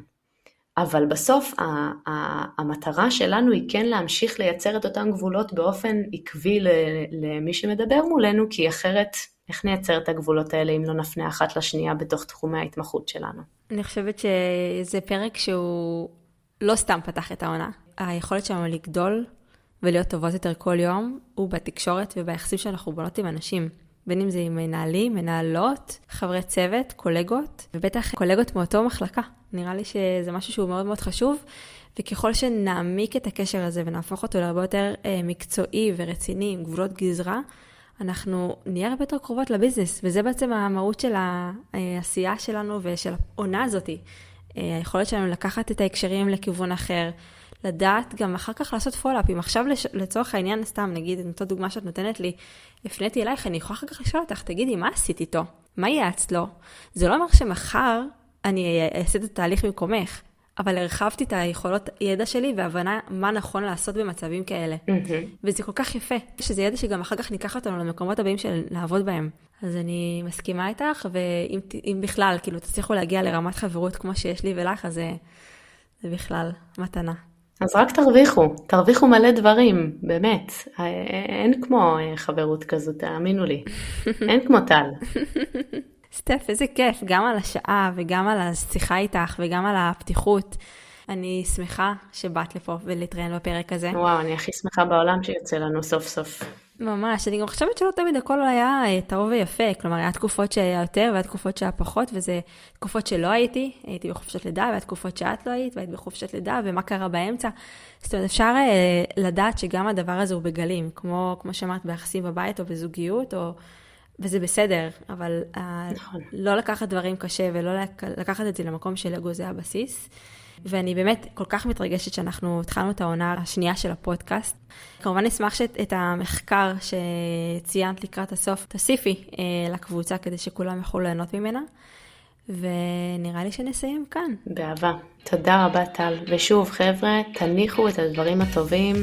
אבל 0.83 1.07
בסוף 1.07 1.55
ה- 1.59 1.63
ה- 2.11 2.45
המטרה 2.59 3.11
שלנו 3.11 3.53
היא 3.53 3.69
כן 3.69 3.87
להמשיך 3.87 4.41
לייצר 4.41 4.77
את 4.77 4.85
אותן 4.85 5.11
גבולות 5.11 5.53
באופן 5.53 5.97
עקבי 6.13 6.61
למי 7.13 7.53
שמדבר 7.53 8.03
מולנו, 8.09 8.45
כי 8.51 8.69
אחרת 8.69 9.17
איך 9.49 9.65
נייצר 9.65 9.99
את 9.99 10.09
הגבולות 10.09 10.55
האלה 10.55 10.73
אם 10.73 10.85
לא 10.85 10.95
נפנה 10.95 11.29
אחת 11.29 11.57
לשנייה 11.57 11.95
בתוך 11.95 12.25
תחומי 12.25 12.59
ההתמחות 12.59 13.09
שלנו? 13.09 13.43
אני 13.71 13.85
חושבת 13.85 14.19
שזה 14.19 15.01
פרק 15.01 15.37
שהוא 15.37 16.09
לא 16.61 16.77
סתם 16.77 17.01
פתח 17.05 17.33
את 17.33 17.43
העונה. 17.43 17.71
היכולת 17.99 18.45
שלנו 18.45 18.67
לגדול 18.67 19.27
ולהיות 19.83 20.07
טובות 20.07 20.33
יותר 20.33 20.53
כל 20.59 20.81
יום, 20.81 21.19
הוא 21.35 21.51
בתקשורת 21.51 22.15
וביחסים 22.17 22.59
שאנחנו 22.59 22.93
בונות 22.93 23.19
עם 23.19 23.27
אנשים. 23.27 23.69
בין 24.07 24.21
אם 24.21 24.31
זה 24.31 24.39
עם 24.39 24.57
מנהלים, 24.57 25.15
מנהלות, 25.15 25.99
חברי 26.09 26.43
צוות, 26.43 26.93
קולגות, 26.93 27.67
ובטח 27.75 28.15
קולגות 28.15 28.57
מאותו 28.57 28.85
מחלקה. 28.85 29.23
נראה 29.53 29.75
לי 29.75 29.85
שזה 29.85 30.33
משהו 30.33 30.53
שהוא 30.53 30.69
מאוד 30.69 30.87
מאוד 30.87 31.01
חשוב, 31.01 31.45
וככל 31.99 32.35
שנעמיק 32.35 33.17
את 33.17 33.27
הקשר 33.27 33.63
הזה 33.63 33.83
ונהפוך 33.87 34.23
אותו 34.23 34.41
להרבה 34.41 34.63
יותר 34.63 34.95
אה, 35.05 35.21
מקצועי 35.25 35.93
ורציני, 35.97 36.53
עם 36.53 36.65
גבולות 36.65 36.93
גזרה, 36.93 37.41
אנחנו 38.01 38.57
נהיה 38.67 38.91
הרבה 38.91 39.03
יותר 39.03 39.19
קרובות 39.19 39.51
לביזנס, 39.51 40.01
וזה 40.05 40.23
בעצם 40.23 40.53
המהות 40.53 41.01
של 41.01 41.13
העשייה 41.73 42.39
שלנו 42.39 42.79
ושל 42.83 43.15
העונה 43.37 43.65
הזאתי. 43.65 43.99
אה, 44.57 44.77
היכולת 44.77 45.07
שלנו 45.07 45.27
לקחת 45.27 45.71
את 45.71 45.81
ההקשרים 45.81 46.29
לכיוון 46.29 46.73
אחר, 46.73 47.11
לדעת 47.65 48.15
גם 48.15 48.35
אחר 48.35 48.53
כך 48.53 48.73
לעשות 48.73 48.95
follow 48.95 49.19
up. 49.19 49.31
אם 49.31 49.39
עכשיו 49.39 49.65
לצורך 49.93 50.35
העניין, 50.35 50.65
סתם 50.65 50.91
נגיד, 50.95 51.19
את 51.19 51.27
אותה 51.27 51.45
דוגמה 51.45 51.71
שאת 51.71 51.85
נותנת 51.85 52.21
לי, 52.21 52.33
הפניתי 52.85 53.23
אלייך, 53.23 53.47
אני 53.47 53.57
יכולה 53.57 53.79
אחר 53.79 53.87
כך 53.87 54.01
לשאול 54.01 54.23
אותך, 54.23 54.43
תגידי, 54.43 54.77
מה 54.77 54.89
עשית 54.89 55.21
איתו? 55.21 55.45
מה 55.77 55.91
יעצת 55.91 56.33
לו? 56.33 56.47
זה 56.95 57.09
לא 57.09 57.15
אומר 57.15 57.27
שמחר 57.33 58.03
אני 58.49 58.89
אעשה 58.95 59.19
את 59.19 59.25
התהליך 59.25 59.65
במקומך, 59.65 60.23
אבל 60.59 60.79
הרחבתי 60.79 61.25
את 61.25 61.33
היכולות 61.33 61.89
ידע 62.01 62.27
שלי 62.27 62.55
והבנה 62.57 63.01
מה 63.11 63.31
נכון 63.31 63.63
לעשות 63.63 63.95
במצבים 63.95 64.45
כאלה. 64.45 64.77
Mm-hmm. 64.77 65.37
וזה 65.45 65.63
כל 65.63 65.73
כך 65.75 65.95
יפה, 65.95 66.15
שזה 66.41 66.63
ידע 66.63 66.77
שגם 66.77 67.01
אחר 67.01 67.17
כך 67.17 67.31
ניקח 67.31 67.57
אותנו 67.57 67.79
למקומות 67.79 68.19
הבאים 68.19 68.39
של 68.39 68.63
לעבוד 68.71 69.07
בהם. 69.07 69.31
אז 69.63 69.77
אני 69.77 70.23
מסכימה 70.25 70.69
איתך, 70.69 71.09
ואם 71.13 72.01
בכלל, 72.01 72.37
כאילו, 72.43 72.61
תצליחו 72.61 72.95
להגיע 72.95 73.23
לרמת 73.23 73.55
חברות 73.55 73.97
כמו 73.97 74.17
שיש 74.17 74.45
לי 74.45 74.55
ולך, 74.57 74.85
אז 74.85 74.95
זה, 74.95 75.13
זה 76.03 76.09
בכלל 76.11 76.51
מתנה. 76.79 77.15
אז 77.61 77.77
רק 77.77 77.91
תרוויחו, 77.91 78.49
תרוויחו 78.67 79.07
מלא 79.07 79.31
דברים, 79.31 79.93
באמת. 80.03 80.53
אין 81.29 81.63
כמו 81.63 81.97
חברות 82.17 82.65
כזו, 82.65 82.93
תאמינו 82.93 83.45
לי. 83.45 83.65
אין 84.29 84.47
כמו 84.47 84.61
טל. 84.61 84.91
סטף, 86.13 86.45
איזה 86.49 86.65
כיף, 86.75 86.97
גם 87.05 87.25
על 87.25 87.37
השעה 87.37 87.91
וגם 87.95 88.29
על 88.29 88.39
השיחה 88.39 88.99
איתך 88.99 89.37
וגם 89.39 89.67
על 89.67 89.75
הפתיחות. 89.79 90.57
אני 91.09 91.45
שמחה 91.55 91.93
שבאת 92.13 92.55
לפה 92.55 92.79
ולהתראיין 92.85 93.37
בפרק 93.37 93.73
הזה. 93.73 93.91
וואו, 93.95 94.21
אני 94.21 94.35
הכי 94.35 94.53
שמחה 94.53 94.85
בעולם 94.85 95.23
שיוצא 95.23 95.57
לנו 95.57 95.83
סוף 95.83 96.07
סוף. 96.09 96.43
ממש, 96.81 97.29
אני 97.29 97.41
גם 97.41 97.47
חושבת 97.47 97.79
שלא 97.79 97.91
תמיד 97.97 98.17
הכל 98.17 98.43
היה 98.43 98.83
אה, 98.87 99.01
טהור 99.07 99.27
ויפה, 99.27 99.75
כלומר, 99.81 99.97
היה 99.97 100.13
תקופות 100.13 100.53
שהיה 100.53 100.81
יותר 100.81 101.09
והיה 101.13 101.23
תקופות 101.23 101.57
שהיה 101.57 101.73
פחות, 101.73 102.11
וזה 102.15 102.41
תקופות 102.73 103.07
שלא 103.07 103.27
הייתי, 103.27 103.73
הייתי 103.85 104.11
בחופשת 104.11 104.45
לידה, 104.45 104.67
והיה 104.69 104.81
תקופות 104.81 105.17
שאת 105.17 105.47
לא 105.47 105.53
היית, 105.53 105.77
והיית 105.77 105.91
בחופשת 105.91 106.35
לידה, 106.35 106.61
ומה 106.65 106.83
קרה 106.83 107.09
באמצע. 107.09 107.49
זאת 108.03 108.15
אומרת, 108.15 108.27
אפשר 108.27 108.55
אה, 108.57 109.05
לדעת 109.17 109.59
שגם 109.59 109.87
הדבר 109.87 110.13
הזה 110.13 110.35
הוא 110.35 110.43
בגלים, 110.43 110.91
כמו, 110.95 111.37
כמו 111.41 111.55
שאמרת, 111.55 111.85
ביחסים 111.85 112.25
בבית 112.25 112.61
או 112.61 112.65
בזוגיות, 112.65 113.35
או... 113.35 113.53
וזה 114.21 114.41
בסדר, 114.41 114.89
אבל 115.09 115.43
אה, 115.57 115.89
נכון. 115.95 116.21
לא 116.33 116.55
לקחת 116.55 116.89
דברים 116.89 117.17
קשה 117.17 117.51
ולא 117.53 117.71
לקחת 118.17 118.47
את 118.47 118.57
זה 118.57 118.65
למקום 118.65 118.97
של 118.97 119.15
אגו 119.15 119.33
זה 119.33 119.49
הבסיס. 119.49 120.09
ואני 120.65 120.95
באמת 120.95 121.27
כל 121.35 121.45
כך 121.49 121.67
מתרגשת 121.67 122.13
שאנחנו 122.13 122.61
התחלנו 122.61 122.91
את 122.91 123.01
העונה 123.01 123.33
השנייה 123.33 123.77
של 123.77 123.91
הפודקאסט. 123.91 124.57
כמובן 125.03 125.27
נשמח 125.27 125.55
שאת 125.55 125.93
המחקר 125.97 126.73
שציינת 126.81 128.05
לקראת 128.05 128.33
הסוף 128.33 128.67
תוסיפי 128.67 129.25
אה, 129.39 129.45
לקבוצה 129.73 130.19
כדי 130.19 130.39
שכולם 130.39 130.79
יוכלו 130.79 131.01
ליהנות 131.01 131.35
ממנה. 131.35 131.61
ונראה 132.49 133.45
לי 133.45 133.53
שנסיים 133.53 134.05
כאן. 134.11 134.35
באהבה. 134.47 134.93
תודה 135.25 135.67
רבה 135.67 135.87
טל. 135.87 136.15
ושוב 136.29 136.71
חבר'ה, 136.71 137.21
תניחו 137.35 137.89
את 137.89 137.99
הדברים 137.99 138.41
הטובים, 138.41 138.95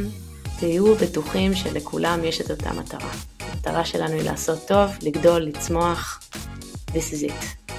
תהיו 0.60 0.96
בטוחים 0.96 1.56
שלכולם 1.56 2.24
יש 2.24 2.42
את 2.42 2.52
אותה 2.52 2.74
מטרה. 2.74 3.12
המטרה 3.40 3.86
שלנו 3.86 4.14
היא 4.14 4.22
לעשות 4.22 4.68
טוב, 4.68 4.92
לגדול, 5.02 5.42
לצמוח. 5.42 6.20
This 6.92 6.94
is 6.94 7.30
it. 7.30 7.74